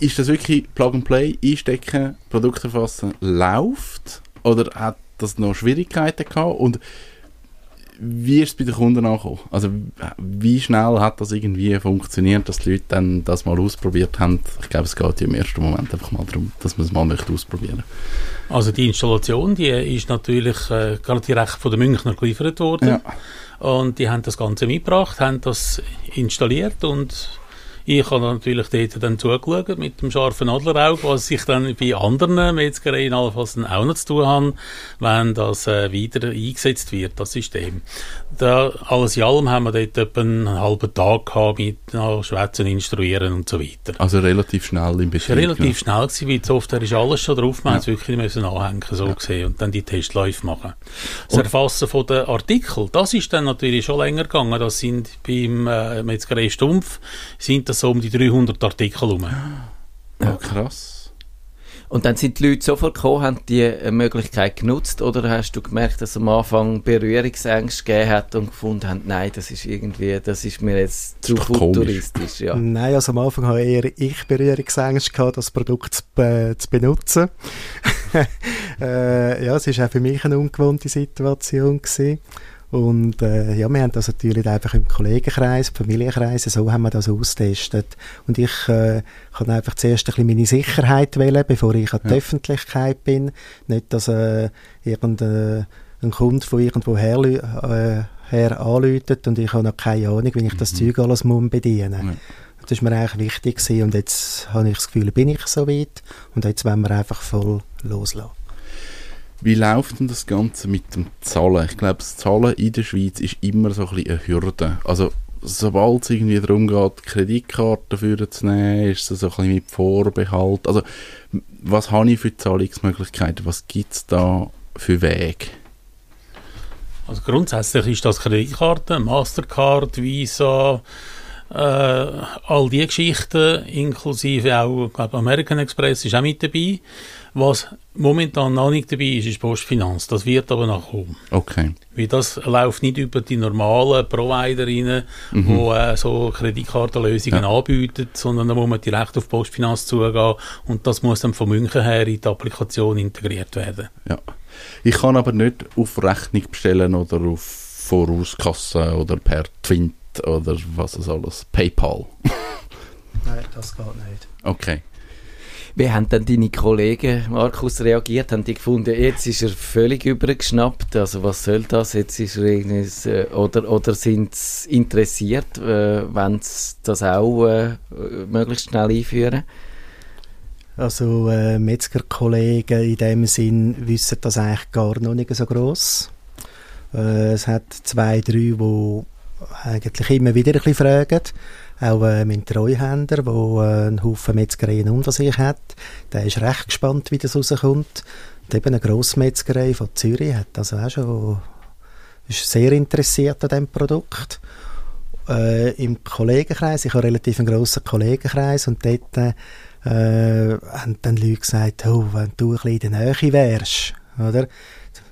ist 0.00 0.18
das 0.18 0.28
wirklich 0.28 0.72
Plug 0.74 0.94
and 0.94 1.04
Play, 1.04 1.38
einstecken, 1.44 2.16
Produkt 2.30 2.64
erfassen, 2.64 3.14
läuft? 3.20 4.22
Oder 4.42 4.70
hat 4.74 4.96
das 5.18 5.38
noch 5.38 5.54
Schwierigkeiten 5.54 6.24
gehabt? 6.24 6.58
Und 6.58 6.78
wie 7.98 8.40
ist 8.40 8.50
es 8.50 8.54
bei 8.56 8.64
den 8.64 8.74
Kunden 8.74 9.06
angekommen? 9.06 9.38
Also, 9.50 9.70
wie 10.18 10.60
schnell 10.60 10.98
hat 10.98 11.20
das 11.20 11.30
irgendwie 11.30 11.78
funktioniert, 11.78 12.48
dass 12.48 12.58
die 12.58 12.72
Leute 12.72 12.84
dann 12.88 13.24
das 13.24 13.44
mal 13.44 13.58
ausprobiert 13.58 14.18
haben? 14.18 14.40
Ich 14.60 14.68
glaube, 14.68 14.86
es 14.86 14.96
geht 14.96 15.20
ja 15.20 15.26
im 15.26 15.34
ersten 15.34 15.62
Moment 15.62 15.92
einfach 15.92 16.10
mal 16.10 16.24
darum, 16.26 16.52
dass 16.60 16.76
man 16.76 16.86
es 16.86 16.92
mal 16.92 17.04
möchte 17.04 17.32
ausprobieren. 17.32 17.84
Also 18.48 18.72
die 18.72 18.88
Installation, 18.88 19.54
die 19.54 19.68
ist 19.68 20.08
natürlich 20.08 20.70
äh, 20.70 20.98
gerade 21.02 21.20
direkt 21.20 21.52
von 21.52 21.70
den 21.70 21.80
Münchner 21.80 22.14
geliefert 22.14 22.58
worden. 22.60 22.88
Ja. 22.88 23.00
Und 23.60 23.98
die 23.98 24.10
haben 24.10 24.22
das 24.22 24.36
Ganze 24.36 24.66
mitgebracht, 24.66 25.20
haben 25.20 25.40
das 25.40 25.80
installiert 26.14 26.82
und 26.82 27.38
ich 27.86 28.10
habe 28.10 28.24
natürlich 28.24 28.68
dort 28.68 29.02
dann 29.02 29.18
zugeschaut 29.18 29.76
mit 29.78 30.00
dem 30.00 30.10
scharfen 30.10 30.48
Adlerauge, 30.48 31.02
was 31.04 31.30
ich 31.30 31.44
dann 31.44 31.74
bei 31.78 31.94
anderen 31.94 32.54
Metzgereien 32.54 33.12
allenfalls 33.12 33.54
dann 33.54 33.66
auch 33.66 33.84
noch 33.84 33.94
zu 33.94 34.06
tun 34.06 34.26
habe, 34.26 34.54
wenn 35.00 35.34
das 35.34 35.66
äh, 35.66 35.92
wieder 35.92 36.28
eingesetzt 36.30 36.92
wird, 36.92 37.12
das 37.20 37.32
System. 37.32 37.82
Da, 38.38 38.70
alles 38.86 39.16
in 39.16 39.22
allem 39.24 39.48
haben 39.50 39.64
wir 39.64 39.72
dort 39.72 39.98
etwa 39.98 40.20
einen 40.22 40.48
halben 40.48 40.92
Tag 40.94 41.26
gehabt 41.26 41.58
mit 41.58 41.76
äh, 41.92 42.22
Schwätzen, 42.22 42.66
Instruieren 42.66 43.32
und 43.32 43.48
so 43.48 43.60
weiter. 43.60 43.92
Also 43.98 44.18
relativ 44.20 44.66
schnell 44.66 45.00
im 45.00 45.10
Betrieb. 45.10 45.36
relativ 45.36 45.78
schnell, 45.78 46.06
gewesen, 46.06 46.28
weil 46.28 46.38
die 46.38 46.46
Software 46.46 46.82
ist 46.82 46.92
alles 46.94 47.20
schon 47.20 47.36
drauf, 47.36 47.64
man 47.64 47.74
Ja. 47.74 47.76
ja. 47.76 47.80
es 47.80 47.86
wirklich 47.86 48.16
müssen 48.16 48.44
anhängen, 48.44 48.82
so 48.90 49.06
gesehen, 49.14 49.46
und 49.46 49.60
dann 49.60 49.70
die 49.70 49.82
Testläufe 49.82 50.46
machen. 50.46 50.72
Das 51.28 51.36
Und- 51.36 51.44
Erfassen 51.44 51.86
von 51.88 52.06
den 52.06 52.24
Artikeln, 52.26 52.88
das 52.92 53.12
ist 53.14 53.32
dann 53.32 53.44
natürlich 53.44 53.84
schon 53.84 53.98
länger 53.98 54.22
gegangen. 54.24 54.58
Das 54.58 54.78
sind 54.78 55.10
beim 55.26 55.66
äh, 55.66 56.02
Metzgerei 56.02 56.48
Stumpf, 56.48 56.98
sind 57.38 57.68
das 57.68 57.73
so 57.74 57.90
um 57.90 58.00
die 58.00 58.10
300 58.10 58.62
Artikel 58.62 59.08
rum. 59.08 59.26
Ja, 60.20 60.36
krass. 60.36 61.04
Und 61.94 62.06
dann 62.06 62.16
sind 62.16 62.40
die 62.40 62.48
Leute 62.48 62.64
sofort 62.64 62.94
gekommen, 62.94 63.22
haben 63.22 63.40
die 63.48 63.60
äh, 63.60 63.92
Möglichkeit 63.92 64.56
genutzt 64.56 65.00
oder 65.00 65.30
hast 65.30 65.52
du 65.52 65.62
gemerkt, 65.62 66.00
dass 66.00 66.16
am 66.16 66.28
Anfang 66.28 66.82
Berührungsängste 66.82 67.84
gegeben 67.84 68.10
hat 68.10 68.34
und 68.34 68.46
gefunden 68.46 68.88
haben, 68.88 69.02
nein, 69.04 69.30
das 69.32 69.52
ist 69.52 69.64
irgendwie, 69.64 70.18
das 70.20 70.44
ist 70.44 70.60
mir 70.60 70.78
jetzt 70.78 71.24
zu 71.24 71.36
futuristisch. 71.36 72.40
Ja. 72.40 72.56
Nein, 72.56 72.94
also 72.94 73.12
am 73.12 73.18
Anfang 73.18 73.46
habe 73.46 73.62
eher 73.62 73.92
ich 73.96 74.26
Berührungsängste 74.26 75.12
gehabt, 75.12 75.36
das 75.36 75.52
Produkt 75.52 75.94
zu, 75.94 76.02
be 76.16 76.56
zu 76.58 76.68
benutzen. 76.68 77.28
äh, 78.80 79.44
ja, 79.44 79.54
es 79.54 79.66
ist 79.66 79.78
auch 79.80 79.90
für 79.90 80.00
mich 80.00 80.24
eine 80.24 80.38
ungewohnte 80.38 80.88
Situation 80.88 81.80
gewesen. 81.80 82.18
Und 82.74 83.22
äh, 83.22 83.54
ja, 83.54 83.68
wir 83.68 83.82
haben 83.82 83.92
das 83.92 84.08
natürlich 84.08 84.48
einfach 84.48 84.74
im 84.74 84.88
Kollegenkreis, 84.88 85.68
im 85.68 85.74
Familienkreis, 85.76 86.42
so 86.42 86.72
haben 86.72 86.82
wir 86.82 86.90
das 86.90 87.08
ausgetestet. 87.08 87.96
Und 88.26 88.36
ich 88.36 88.50
äh, 88.68 89.02
kann 89.32 89.50
einfach 89.50 89.74
zuerst 89.74 90.08
ein 90.08 90.10
bisschen 90.10 90.26
meine 90.26 90.44
Sicherheit 90.44 91.16
wählen, 91.16 91.44
bevor 91.46 91.72
ich 91.76 91.92
an 91.92 92.00
die 92.02 92.08
Ja. 92.08 92.16
Öffentlichkeit 92.16 93.04
bin. 93.04 93.30
Nicht, 93.68 93.92
dass 93.92 94.08
äh, 94.08 94.50
irgendein 94.82 95.66
ein 96.02 96.10
Kunde 96.10 96.44
von 96.44 96.58
irgendwo 96.60 96.96
her, 96.98 97.18
äh, 97.20 98.32
her 98.34 98.60
anläutet 98.60 99.28
und 99.28 99.38
ich 99.38 99.52
habe 99.52 99.62
noch 99.62 99.76
keine 99.76 100.08
Ahnung, 100.08 100.32
wie 100.34 100.46
ich 100.46 100.56
das 100.56 100.72
Mhm. 100.72 100.76
Zeug 100.92 100.98
alles 100.98 101.22
muss 101.22 101.48
bedienen 101.50 101.92
Ja. 101.92 102.14
Das 102.62 102.72
ist 102.72 102.82
mir 102.82 102.90
eigentlich 102.90 103.18
wichtig 103.18 103.56
gewesen 103.58 103.82
und 103.84 103.94
jetzt 103.94 104.52
habe 104.52 104.68
ich 104.68 104.74
das 104.78 104.88
Gefühl, 104.88 105.12
bin 105.12 105.28
ich 105.28 105.46
so 105.46 105.68
weit 105.68 106.02
und 106.34 106.44
jetzt 106.44 106.64
wollen 106.64 106.80
wir 106.80 106.90
einfach 106.90 107.22
voll 107.22 107.60
loslassen. 107.84 108.30
Wie 109.44 109.54
läuft 109.54 110.00
denn 110.00 110.08
das 110.08 110.24
Ganze 110.24 110.68
mit 110.68 110.96
dem 110.96 111.08
Zahlen? 111.20 111.66
Ich 111.70 111.76
glaube, 111.76 111.98
das 111.98 112.16
Zahlen 112.16 112.54
in 112.54 112.72
der 112.72 112.82
Schweiz 112.82 113.20
ist 113.20 113.36
immer 113.42 113.72
so 113.72 113.86
ein 113.86 113.94
bisschen 113.94 114.12
eine 114.12 114.26
Hürde. 114.26 114.78
Also, 114.84 115.12
sobald 115.42 116.04
es 116.04 116.08
irgendwie 116.08 116.40
darum 116.40 116.66
geht, 116.66 117.02
Kreditkarten 117.02 117.98
für 117.98 118.30
zu 118.30 118.46
nehmen, 118.46 118.90
ist 118.90 119.10
es 119.10 119.20
so 119.20 119.26
ein 119.26 119.30
bisschen 119.36 119.54
mit 119.54 119.70
Vorbehalt. 119.70 120.66
Also, 120.66 120.80
was 121.62 121.90
habe 121.90 122.10
ich 122.10 122.20
für 122.20 122.34
Zahlungsmöglichkeiten? 122.34 123.44
Was 123.44 123.68
gibt 123.68 123.92
es 123.92 124.06
da 124.06 124.50
für 124.76 125.02
Wege? 125.02 125.48
Also 127.06 127.20
grundsätzlich 127.20 127.86
ist 127.86 128.04
das 128.06 128.20
Kreditkarte, 128.20 128.98
Mastercard, 128.98 130.00
Visa, 130.00 130.80
äh, 131.50 131.56
all 131.58 132.70
die 132.70 132.86
Geschichten, 132.86 133.66
inklusive 133.66 134.58
auch, 134.58 134.88
glaube, 134.88 135.18
American 135.18 135.58
Express 135.58 136.06
ist 136.06 136.14
auch 136.14 136.22
mit 136.22 136.42
dabei. 136.42 136.80
Was 137.36 137.66
momentan 137.94 138.54
noch 138.54 138.70
nicht 138.70 138.92
dabei 138.92 139.04
ist, 139.04 139.26
ist 139.26 139.40
Postfinanz. 139.40 140.06
Das 140.06 140.24
wird 140.24 140.52
aber 140.52 140.66
noch 140.68 140.90
kommen. 140.92 141.16
Okay. 141.32 141.74
Weil 141.96 142.06
das 142.06 142.36
läuft 142.44 142.82
nicht 142.84 142.96
über 142.98 143.20
die 143.22 143.36
normalen 143.36 144.08
Providerinnen, 144.08 145.02
Mhm. 145.32 145.46
die 145.46 145.52
äh, 145.70 145.96
so 145.96 146.30
Kreditkartenlösungen 146.32 147.42
Ja. 147.42 147.48
anbieten, 147.50 148.08
sondern 148.12 148.46
da 148.48 148.54
muss 148.54 148.68
man 148.68 148.80
direkt 148.80 149.16
auf 149.18 149.28
Postfinanz 149.28 149.84
zugehen 149.86 150.34
und 150.66 150.86
das 150.86 151.02
muss 151.02 151.20
dann 151.20 151.34
von 151.34 151.48
München 151.48 151.82
her 151.82 152.06
in 152.06 152.20
die 152.20 152.28
Applikation 152.28 152.98
integriert 152.98 153.56
werden. 153.56 153.88
Ja. 154.08 154.18
Ich 154.84 154.94
kann 154.98 155.16
aber 155.16 155.32
nicht 155.32 155.64
auf 155.76 156.00
Rechnung 156.00 156.44
bestellen 156.48 156.94
oder 156.94 157.16
auf 157.20 157.40
Vorauskasse 157.42 158.94
oder 158.96 159.16
per 159.16 159.44
Twint 159.62 159.94
oder 160.24 160.56
was 160.76 160.94
es 160.96 161.08
alles. 161.08 161.44
PayPal. 161.50 162.06
Nein, 163.24 163.44
das 163.54 163.76
geht 163.76 163.86
nicht. 163.86 164.28
Okay. 164.42 164.82
Wie 165.76 165.90
haben 165.90 166.08
dann 166.08 166.24
deine 166.24 166.50
Kollegen, 166.50 167.24
Markus, 167.30 167.80
reagiert? 167.80 168.30
Haben 168.30 168.44
die 168.44 168.54
gefunden, 168.54 168.94
jetzt 168.94 169.26
ist 169.26 169.42
er 169.42 169.48
völlig 169.48 170.06
übergeschnappt? 170.06 170.94
Also 170.94 171.24
was 171.24 171.42
soll 171.42 171.64
das? 171.64 171.94
Jetzt 171.94 172.20
ist 172.20 172.36
er 172.36 173.06
äh, 173.06 173.26
oder, 173.34 173.68
oder 173.68 173.92
sind 173.92 174.36
sie 174.36 174.70
interessiert, 174.70 175.58
äh, 175.58 176.14
wenn 176.14 176.38
sie 176.40 176.76
das 176.84 177.02
auch 177.02 177.46
äh, 177.46 177.76
möglichst 178.30 178.70
schnell 178.70 178.88
einführen? 178.88 179.42
Also 180.76 181.28
äh, 181.28 181.58
Metzgerkollegen 181.58 182.80
in 182.80 182.96
dem 182.96 183.26
Sinn 183.26 183.74
wissen 183.80 184.18
das 184.20 184.38
eigentlich 184.38 184.70
gar 184.70 185.00
noch 185.00 185.14
nicht 185.14 185.34
so 185.34 185.44
gross. 185.44 186.08
Äh, 186.94 187.32
es 187.32 187.48
hat 187.48 187.64
zwei, 187.82 188.20
drei, 188.20 188.54
die 188.56 189.02
eigentlich 189.64 190.10
immer 190.10 190.36
wieder 190.36 190.52
ein 190.52 190.54
bisschen 190.54 190.74
fragen. 190.74 191.20
Auch 191.84 192.02
äh, 192.04 192.24
mein 192.24 192.46
Treuhänder, 192.46 193.22
der 193.22 193.34
äh, 193.34 193.86
einen 193.88 194.02
Haufen 194.02 194.36
Metzgereien 194.36 194.88
unter 194.88 195.12
sich 195.12 195.36
hat, 195.36 195.60
der 196.14 196.24
ist 196.24 196.40
recht 196.40 196.68
gespannt, 196.68 197.10
wie 197.10 197.18
das 197.18 197.36
rauskommt. 197.36 198.04
Und 198.42 198.54
eben 198.54 198.68
eine 198.68 198.80
Grossmetzgerei 198.80 199.74
von 199.74 199.90
Zürich 199.92 200.34
hat 200.34 200.46
das 200.54 200.72
auch 200.72 200.88
schon, 200.88 201.42
ist 202.26 202.50
sehr 202.50 202.72
interessiert 202.72 203.42
an 203.44 203.50
diesem 203.50 203.68
Produkt. 203.68 204.40
Äh, 205.28 205.72
Im 205.72 206.02
Kollegenkreis, 206.02 206.86
ich 206.86 206.94
habe 206.94 207.04
relativ 207.04 207.38
einen 207.38 207.48
grossen 207.48 207.84
Kollegenkreis 207.84 208.66
und 208.66 208.82
dort 208.82 209.18
äh, 209.18 209.34
haben 209.84 210.96
dann 211.02 211.16
Leute 211.16 211.40
gesagt, 211.40 211.84
oh, 211.84 212.06
wenn 212.14 212.32
du 212.38 212.52
ein 212.52 212.60
bisschen 212.62 212.92
in 212.92 212.92
der 212.92 213.14
Nähe 213.14 213.32
wärst, 213.34 213.92
oder? 214.18 214.48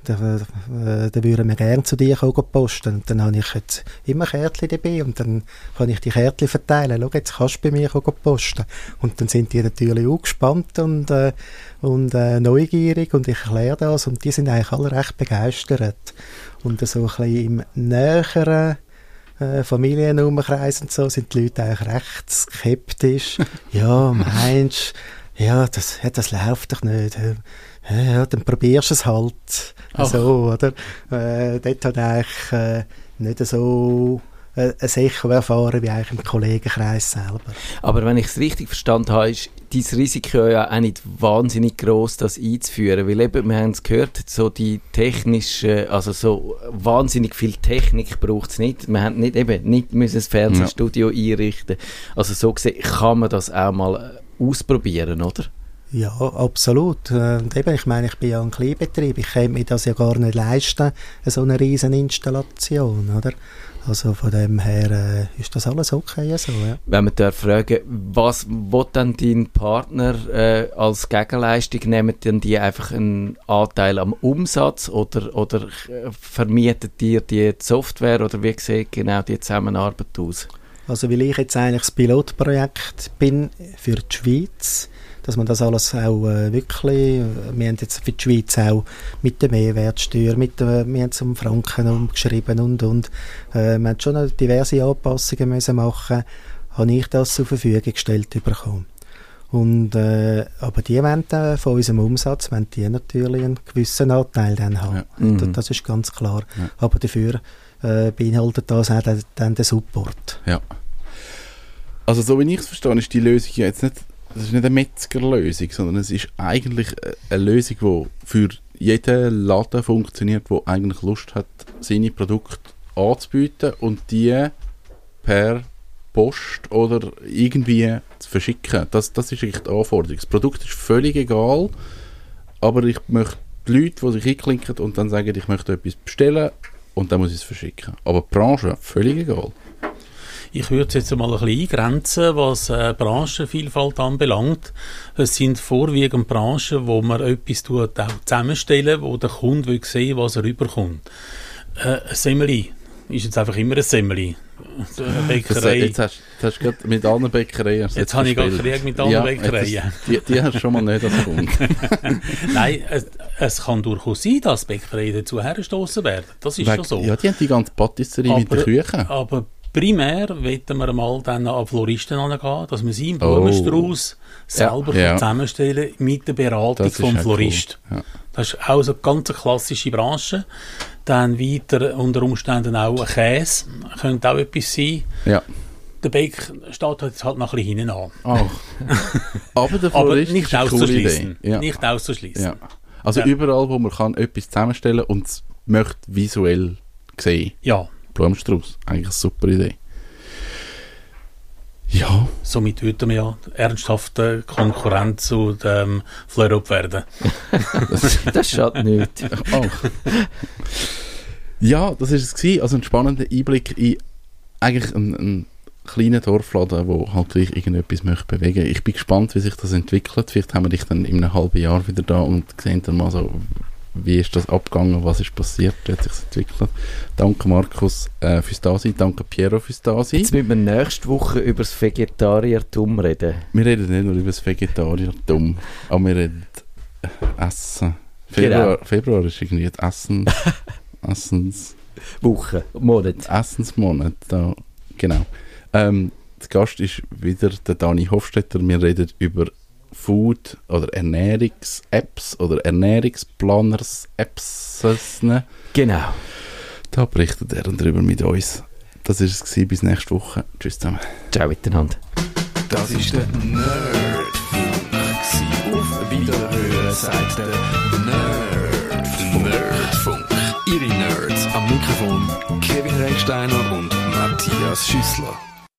Dann, 0.05 0.41
äh, 0.41 1.11
dann 1.11 1.25
würden 1.25 1.49
wir 1.49 1.57
gerne 1.57 1.83
zu 1.83 1.97
dir 1.97 2.17
kommen 2.17 2.45
posten. 2.51 2.97
Und 2.97 3.11
dann 3.11 3.23
habe 3.23 3.37
ich 3.37 3.55
jetzt 3.55 3.85
immer 4.05 4.27
Kärtchen 4.27 4.69
dabei 4.69 5.03
und 5.03 5.19
dann 5.21 5.43
kann 5.77 5.89
ich 5.89 6.01
die 6.01 6.11
Kärtchen 6.11 6.49
verteilen. 6.49 7.01
Schau, 7.01 7.11
jetzt 7.13 7.35
kannst 7.35 7.57
du 7.57 7.61
bei 7.63 7.71
mir 7.71 7.89
kommen 7.89 8.17
posten. 8.23 8.65
Und 9.01 9.21
dann 9.21 9.29
sind 9.29 9.53
die 9.53 9.63
natürlich 9.63 10.07
auch 10.07 10.23
gespannt 10.23 10.79
und, 10.79 11.11
äh, 11.11 11.33
und 11.81 12.15
äh, 12.15 12.41
neugierig 12.41 13.15
und 13.15 13.29
ich 13.29 13.39
erkläre 13.39 13.77
das 13.77 14.07
und 14.07 14.25
die 14.25 14.33
sind 14.33 14.49
eigentlich 14.49 14.73
alle 14.73 14.93
recht 14.93 15.17
begeistert. 15.17 16.15
Und 16.63 16.87
so 16.87 17.01
ein 17.01 17.07
bisschen 17.07 17.37
im 17.37 17.63
näheren 17.75 18.77
äh, 19.41 19.65
Familienumkreis 19.65 20.81
und 20.81 20.93
so, 20.93 21.09
sind 21.09 21.35
die 21.35 21.43
Leute 21.43 21.63
eigentlich 21.65 21.89
recht 21.89 22.31
skeptisch. 22.31 23.39
ja, 23.73 24.13
meinst 24.13 24.95
ja, 25.37 25.67
das, 25.67 26.01
ja, 26.03 26.11
das 26.11 26.31
läuft 26.31 26.73
doch 26.73 26.83
nicht. 26.83 27.17
Ja, 27.91 28.03
ja 28.03 28.27
dann 28.27 28.43
probierst 28.43 28.91
du 28.91 28.95
es 28.95 29.07
halt. 29.07 29.75
Ach. 29.95 30.07
So, 30.07 30.53
oder? 30.53 30.73
Äh, 31.11 31.61
dort 31.61 31.85
hat 31.85 31.99
eigentlich 31.99 32.53
äh, 32.53 32.85
nicht 33.19 33.39
so 33.47 34.21
äh, 34.55 34.73
sicher 34.87 35.31
erfahren 35.31 35.83
wie 35.83 35.91
eigentlich 35.91 36.19
im 36.19 36.23
Kollegenkreis 36.25 37.13
selber. 37.13 37.41
Aber 37.81 38.05
wenn 38.05 38.17
ich 38.17 38.27
es 38.27 38.39
richtig 38.39 38.69
verstanden 38.69 39.11
habe, 39.11 39.31
ist 39.31 39.51
dein 39.73 39.99
Risiko 39.99 40.47
ja 40.47 40.71
auch 40.71 40.81
nicht 40.81 41.01
wahnsinnig 41.05 41.79
groß, 41.79 42.19
das 42.19 42.39
einzuführen, 42.39 43.09
weil 43.09 43.21
eben, 43.21 43.49
wir 43.49 43.57
haben 43.57 43.71
es 43.71 43.83
gehört, 43.83 44.23
so 44.29 44.51
die 44.51 44.81
technische, 44.93 45.91
also 45.91 46.13
so 46.13 46.57
wahnsinnig 46.69 47.35
viel 47.35 47.55
Technik 47.55 48.21
braucht 48.21 48.51
es 48.51 48.59
nicht. 48.59 48.89
Wir 48.89 49.03
haben 49.03 49.19
nicht 49.19 49.37
eben 49.37 49.65
nicht 49.65 49.95
müssen 49.95 50.17
das 50.17 50.27
Fernsehstudio 50.27 51.09
einrichten. 51.09 51.77
Also 52.15 52.35
so 52.35 52.53
gesehen 52.53 52.83
kann 52.83 53.21
man 53.21 53.31
das 53.31 53.51
auch 53.51 53.73
mal 53.73 54.21
äh, 54.39 54.45
ausprobieren, 54.45 55.23
oder? 55.23 55.45
Ja, 55.93 56.11
absolut. 56.19 57.11
Und 57.11 57.55
eben, 57.55 57.75
ich 57.75 57.85
meine, 57.85 58.07
ich 58.07 58.17
bin 58.17 58.31
ja 58.31 58.41
ein 58.41 58.51
Kleinbetrieb. 58.51 59.19
Ich 59.19 59.33
kann 59.33 59.53
mir 59.53 59.65
das 59.65 59.85
ja 59.85 59.93
gar 59.93 60.17
nicht 60.19 60.35
leisten, 60.35 60.93
so 61.27 61.43
eine 61.43 61.61
riesen 61.61 61.93
Installation, 61.93 63.11
oder? 63.15 63.33
Also 63.87 64.15
von 64.15 64.31
dem 64.31 64.61
her 64.61 64.91
äh, 64.91 65.41
ist 65.41 65.57
das 65.57 65.67
alles 65.67 65.93
okay 65.93 66.37
so, 66.37 66.53
ja. 66.53 66.79
Wenn 66.87 67.05
man 67.05 67.15
darf 67.17 67.37
fragen, 67.37 67.81
was 67.85 68.47
will 68.49 68.87
dann 68.93 69.17
dein 69.17 69.49
Partner 69.49 70.15
äh, 70.33 70.71
als 70.77 71.09
Gegenleistung? 71.09 71.81
Nehmen 71.87 72.15
denn 72.21 72.41
die 72.41 72.59
einfach 72.59 72.93
einen 72.93 73.37
Anteil 73.49 73.99
am 73.99 74.13
Umsatz 74.13 74.89
oder, 74.89 75.35
oder 75.35 75.67
vermietet 76.19 77.01
dir 77.01 77.23
die 77.23 77.55
Software 77.59 78.21
oder 78.21 78.43
wie 78.43 78.55
sieht 78.57 78.93
genau 78.93 79.23
die 79.23 79.41
Zusammenarbeit 79.41 80.17
aus? 80.17 80.47
Also 80.87 81.11
weil 81.11 81.23
ich 81.23 81.37
jetzt 81.37 81.57
eigentlich 81.57 81.83
das 81.83 81.91
Pilotprojekt 81.91 83.11
bin 83.19 83.51
für 83.77 83.97
die 83.97 84.17
Schweiz, 84.17 84.89
dass 85.23 85.37
man 85.37 85.47
das 85.47 85.63
alles 85.63 85.95
auch 85.95 86.29
äh, 86.29 86.53
wirklich, 86.53 87.21
äh, 87.21 87.25
wir 87.55 87.69
haben 87.69 87.77
jetzt 87.81 88.05
für 88.05 88.13
die 88.13 88.23
Schweiz 88.23 88.59
auch 88.59 88.85
mit 89.23 89.41
der 89.43 89.51
Mehrwertsteuer, 89.51 90.37
mit 90.37 90.61
der, 90.61 90.87
wir 90.87 91.03
haben 91.03 91.11
es 91.11 91.23
um 91.23 91.37
Franken 91.37 91.89
umgeschrieben 91.89 92.61
und 92.61 92.83
und, 92.83 93.11
äh, 93.55 93.79
wir 93.79 93.91
haben 93.91 94.01
schon 94.01 94.33
diverse 94.39 94.85
Anpassungen 94.85 95.49
müssen 95.49 95.77
machen, 95.77 96.25
habe 96.71 96.93
ich 96.93 97.07
das 97.09 97.35
zur 97.35 97.47
Verfügung 97.47 97.93
gestellt 97.93 98.31
bekommen. 98.31 98.87
Und, 99.51 99.95
äh, 99.95 100.47
aber 100.61 100.81
die 100.81 101.03
wollen 101.03 101.25
dann 101.29 101.59
von 101.59 101.75
unserem 101.75 101.99
Umsatz, 101.99 102.51
wollen 102.51 102.69
die 102.75 102.89
natürlich 102.89 103.45
einen 103.45 103.59
gewissen 103.67 104.11
Anteil 104.11 104.57
dann 104.57 104.81
haben. 104.81 104.97
Ja. 104.97 105.05
Mhm. 105.19 105.39
Das, 105.39 105.49
das 105.53 105.71
ist 105.71 105.85
ganz 105.85 106.11
klar. 106.11 106.45
Ja. 106.59 106.71
Aber 106.79 106.99
dafür 106.99 107.43
äh, 107.83 108.13
beinhaltet 108.13 108.71
das 108.71 108.91
auch 108.91 109.03
dann, 109.03 109.23
dann 109.35 109.55
den 109.55 109.65
Support. 109.65 110.41
Ja. 110.47 110.63
Also 112.07 112.23
so 112.23 112.41
wie 112.41 112.55
ich 112.55 112.61
es 112.61 112.67
verstehe, 112.67 112.99
ist 112.99 113.13
die 113.13 113.21
Lösung 113.21 113.53
ja 113.57 113.67
jetzt 113.67 113.83
nicht, 113.83 113.97
das 114.35 114.45
ist 114.45 114.53
nicht 114.53 114.65
eine 114.65 114.75
Metzgerlösung, 114.75 115.71
sondern 115.71 115.97
es 115.97 116.11
ist 116.11 116.29
eigentlich 116.37 116.89
äh, 117.03 117.15
eine 117.31 117.45
Lösung, 117.45 117.77
die 117.81 118.27
für 118.27 118.49
jeden 118.79 119.47
Laden 119.47 119.83
funktioniert, 119.83 120.51
der 120.51 120.63
eigentlich 120.67 121.03
Lust 121.03 121.35
hat, 121.35 121.47
seine 121.81 122.11
Produkte 122.11 122.71
anzubieten 122.97 123.73
und 123.81 124.01
die 124.11 124.49
per 125.23 125.63
Post 126.13 126.71
oder 126.71 127.13
irgendwie 127.27 127.99
zu 128.19 128.29
verschicken. 128.29 128.87
Das, 128.91 129.13
das 129.13 129.33
ist 129.33 129.43
eigentlich 129.43 129.63
die 129.63 129.71
Anforderung. 129.71 130.17
Das 130.17 130.27
Produkt 130.27 130.63
ist 130.63 130.73
völlig 130.73 131.17
egal, 131.17 131.71
aber 132.61 132.83
ich 132.85 132.99
möchte 133.09 133.39
die 133.67 133.73
Leute, 133.73 134.07
die 134.07 134.13
sich 134.13 134.27
einklinken 134.27 134.79
und 134.79 134.99
dann 134.99 135.09
sagen, 135.09 135.35
ich 135.35 135.49
möchte 135.49 135.73
etwas 135.73 135.95
bestellen 135.95 136.51
und 136.95 137.13
dann 137.13 137.21
muss 137.21 137.31
ich 137.31 137.37
es 137.37 137.43
verschicken. 137.43 137.95
Aber 138.05 138.21
die 138.21 138.35
Branche, 138.35 138.77
völlig 138.81 139.19
egal. 139.19 139.53
Ich 140.55 140.71
würde 140.71 140.89
es 140.89 140.95
jetzt 140.95 141.17
mal 141.17 141.33
ein 141.33 141.41
bisschen 141.45 141.61
eingrenzen, 141.63 142.37
was 142.37 142.69
äh, 142.69 142.95
Branchenvielfalt 142.97 143.99
anbelangt. 143.99 144.73
Es 145.17 145.37
sind 145.37 145.59
vorwiegend 145.59 146.29
Branchen, 146.29 146.87
wo 146.87 147.01
man 147.01 147.23
etwas 147.23 147.63
tut, 147.63 147.99
auch 147.99 148.09
zusammenstellen, 148.27 149.01
wo 149.01 149.17
der 149.17 149.31
Kunde 149.31 149.69
will 149.69 149.81
sehen, 149.83 150.19
was 150.19 150.37
er 150.37 150.45
überkommt. 150.45 151.01
Äh, 151.83 151.89
ein 152.07 152.15
Semmeli 152.15 152.71
ist 153.09 153.25
jetzt 153.25 153.39
einfach 153.39 153.57
immer 153.57 153.77
ein 153.77 153.83
Semmeli. 153.83 154.37
Eine 154.77 154.87
Das, 154.87 155.27
Bäckerei. 155.29 155.77
jetzt 155.79 155.99
hast 155.99 156.21
du 156.41 156.47
hast 156.47 156.61
gerade 156.61 156.77
mit 156.87 157.05
anderen 157.05 157.31
Bäckereien. 157.33 157.89
Jetzt 157.95 158.15
habe 158.15 158.29
ich 158.29 158.37
gerade. 158.37 158.57
Krieg 158.59 158.85
mit 158.85 159.01
anderen 159.01 159.27
jetzt 159.27 159.43
Bäckereien. 159.43 159.93
Die, 160.07 160.21
die 160.21 160.41
hast 160.43 160.55
du 160.55 160.59
schon 160.61 160.73
mal 160.75 160.83
nicht 160.83 161.05
als 161.05 161.25
Kunde. 161.25 161.51
Nein, 162.55 162.83
es, 162.91 163.07
es 163.39 163.63
kann 163.65 163.83
durchaus 163.83 164.23
sein, 164.23 164.41
dass 164.43 164.65
Bäckereien 164.67 165.15
dazu 165.15 165.43
hergestoßen 165.43 166.05
werden. 166.05 166.27
Das 166.41 166.59
ist 166.59 166.73
schon 166.73 166.85
so. 166.85 167.01
Ja, 167.01 167.17
die 167.17 167.29
haben 167.29 167.37
die 167.41 167.49
ganze 167.49 167.73
Patisserie 167.75 168.39
mit 168.39 168.51
der 168.53 168.59
Aber- 168.59 168.65
Küche. 168.65 169.11
Aber 169.11 169.47
primär 169.73 170.29
wollen 170.29 170.63
wir 170.67 170.93
mal 170.93 171.21
dann 171.23 171.47
an 171.47 171.67
Floristen 171.67 172.19
angehen, 172.19 172.67
dass 172.69 172.83
man 172.83 172.93
seinen 172.93 173.17
Oh. 173.23 173.35
Blumenstrauß 173.37 174.17
selber 174.47 174.95
Ja. 174.95 175.17
zusammenstellen 175.17 175.95
mit 175.99 176.29
der 176.29 176.33
Beratung 176.35 176.91
vom 176.91 177.17
Florist. 177.17 177.79
cool. 177.91 177.99
Ja. 177.99 178.05
Das 178.33 178.49
ist 178.55 178.69
auch 178.69 178.83
so 178.83 178.93
eine 178.93 179.01
ganz 179.03 179.29
klassische 179.33 179.91
Branche. 179.91 180.45
Dann 181.05 181.39
weiter 181.39 181.97
unter 181.97 182.23
Umständen 182.23 182.77
auch 182.77 183.01
ein 183.01 183.07
Käse, 183.07 183.65
könnte 184.01 184.31
auch 184.31 184.37
etwas 184.39 184.73
sein. 184.75 185.03
Ja. 185.25 185.43
Der 186.03 186.09
Bäck 186.09 186.53
steht 186.71 187.03
jetzt 187.03 187.25
halt 187.25 187.39
noch 187.39 187.53
ein 187.53 187.57
bisschen 187.57 187.79
hinten 187.79 187.91
an. 187.91 188.11
Auch. 188.25 188.51
Aber 189.55 189.79
der 189.79 189.91
Aber 189.95 190.07
Florist 190.07 190.33
nicht 190.33 190.45
ist 190.47 190.55
eine 190.55 190.69
coole 190.69 190.83
auszuschließen. 190.83 191.39
Ja. 191.43 191.59
Nicht 191.59 191.85
auszuschließen. 191.85 192.45
Ja. 192.45 192.57
Also 193.05 193.23
überall, 193.23 193.69
wo 193.69 193.79
man 193.79 193.91
kann 193.93 194.15
etwas 194.15 194.49
zusammenstellen 194.49 195.01
und 195.05 195.27
es 195.27 195.43
möchte 195.67 195.97
visuell 196.07 196.77
sehen. 197.19 197.53
ja. 197.63 197.89
Blumenstrauß, 198.15 198.79
eigentlich 198.87 199.07
eine 199.07 199.13
super 199.13 199.49
Idee. 199.49 199.77
Ja, 201.89 202.27
Somit 202.43 202.83
würden 202.83 203.11
wir 203.11 203.17
ja 203.17 203.39
ernsthafte 203.55 204.43
Konkurrent 204.47 205.21
zu 205.21 205.53
dem 205.53 206.03
Fleurop 206.27 206.71
werden. 206.71 207.05
Das 208.33 208.51
schadet 208.51 208.85
nicht. 208.85 209.25
auch. 209.53 209.91
ja, 211.61 211.95
das 211.95 212.13
ist 212.13 212.23
es 212.23 212.35
gewesen. 212.35 212.63
Also 212.63 212.77
ein 212.77 212.83
spannender 212.83 213.25
Einblick 213.31 213.77
in 213.77 213.99
eigentlich 214.61 214.95
einen, 214.95 215.17
einen 215.17 215.47
kleinen 215.85 216.21
Dorfladen, 216.21 216.87
wo 216.87 217.13
halt 217.13 217.31
gleich 217.31 217.51
irgendetwas 217.51 218.05
möchte 218.05 218.25
bewegen. 218.27 218.67
Ich 218.67 218.85
bin 218.85 218.95
gespannt, 218.95 219.35
wie 219.35 219.41
sich 219.41 219.57
das 219.57 219.73
entwickelt. 219.73 220.31
Vielleicht 220.31 220.55
haben 220.55 220.65
wir 220.65 220.71
dich 220.71 220.85
dann 220.85 221.05
in 221.05 221.17
einem 221.17 221.35
halben 221.35 221.59
Jahr 221.59 221.87
wieder 221.87 222.03
da 222.03 222.21
und 222.21 222.45
sehen 222.61 222.83
dann 222.83 222.97
mal 222.97 223.11
so, 223.11 223.31
wie 223.95 224.19
ist 224.19 224.35
das 224.35 224.49
abgegangen, 224.49 225.05
was 225.05 225.21
ist 225.21 225.35
passiert, 225.35 225.75
wie 225.85 225.93
hat 225.93 226.03
sich 226.03 226.13
entwickelt. 226.25 226.71
Danke 227.17 227.49
Markus 227.49 228.09
äh, 228.21 228.41
fürs 228.41 228.61
Dasein, 228.61 228.95
danke 228.97 229.25
Piero 229.25 229.61
fürs 229.61 229.83
Dasein. 229.83 230.21
Jetzt 230.21 230.33
müssen 230.33 230.49
wir 230.49 230.57
nächste 230.57 231.09
Woche 231.09 231.41
über 231.41 231.59
das 231.59 231.81
Vegetariertum 231.81 232.99
reden. 232.99 233.35
Wir 233.53 233.67
reden 233.67 233.91
nicht 233.91 234.05
nur 234.05 234.15
über 234.15 234.27
das 234.27 234.45
Vegetariertum, 234.45 235.59
aber 235.89 236.05
wir 236.07 236.17
reden 236.17 236.47
äh, 237.03 237.09
Essen. 237.47 237.95
Februar, 238.31 238.79
Februar 238.83 239.25
ist 239.25 239.43
irgendwie 239.43 239.69
das 239.71 239.89
Essen, 239.89 240.25
Essens, 241.03 241.77
Woche, 242.23 242.65
Monat. 242.73 243.29
Essensmonat. 243.29 244.15
Da, 244.29 244.55
genau. 244.97 245.27
Ähm, 245.75 246.13
der 246.41 246.49
Gast 246.49 246.81
ist 246.81 247.03
wieder 247.11 247.51
der 247.67 247.75
Dani 247.75 248.07
Hofstetter. 248.07 248.61
Wir 248.61 248.83
reden 248.83 249.13
über 249.19 249.47
Food- 249.93 250.57
oder 250.69 250.89
Ernährungs-Apps 250.95 252.39
oder 252.41 252.65
Ernährungsplaners-Apps. 252.65 254.85
Genau. 255.73 256.03
Da 256.91 257.05
berichtet 257.07 257.53
er 257.53 257.63
darüber 257.63 258.03
mit 258.03 258.21
uns. 258.23 258.63
Das 259.05 259.21
war 259.21 259.27
es. 259.27 259.41
gewesen. 259.41 259.69
Bis 259.69 259.83
nächste 259.83 260.15
Woche. 260.15 260.45
Tschüss 260.61 260.79
zusammen. 260.79 261.01
Ciao 261.31 261.49
miteinander. 261.49 261.97
Das 262.69 262.91
ist 262.91 263.13
der 263.13 263.27
Nerdfunk. 263.27 264.73
Auf 265.73 266.11
Wiederhören 266.11 266.95
sagt 266.95 267.39
der 267.39 267.47
Nerd. 267.47 269.43
Nerdfunk. 269.43 270.25
Ihre 270.67 270.87
Nerds 270.87 271.47
am 271.55 271.65
Mikrofon 271.65 272.29
Kevin 272.61 272.95
Recksteiner 272.97 273.73
und 273.73 273.89
Matthias 274.11 274.87
Schüssler. 274.87 275.35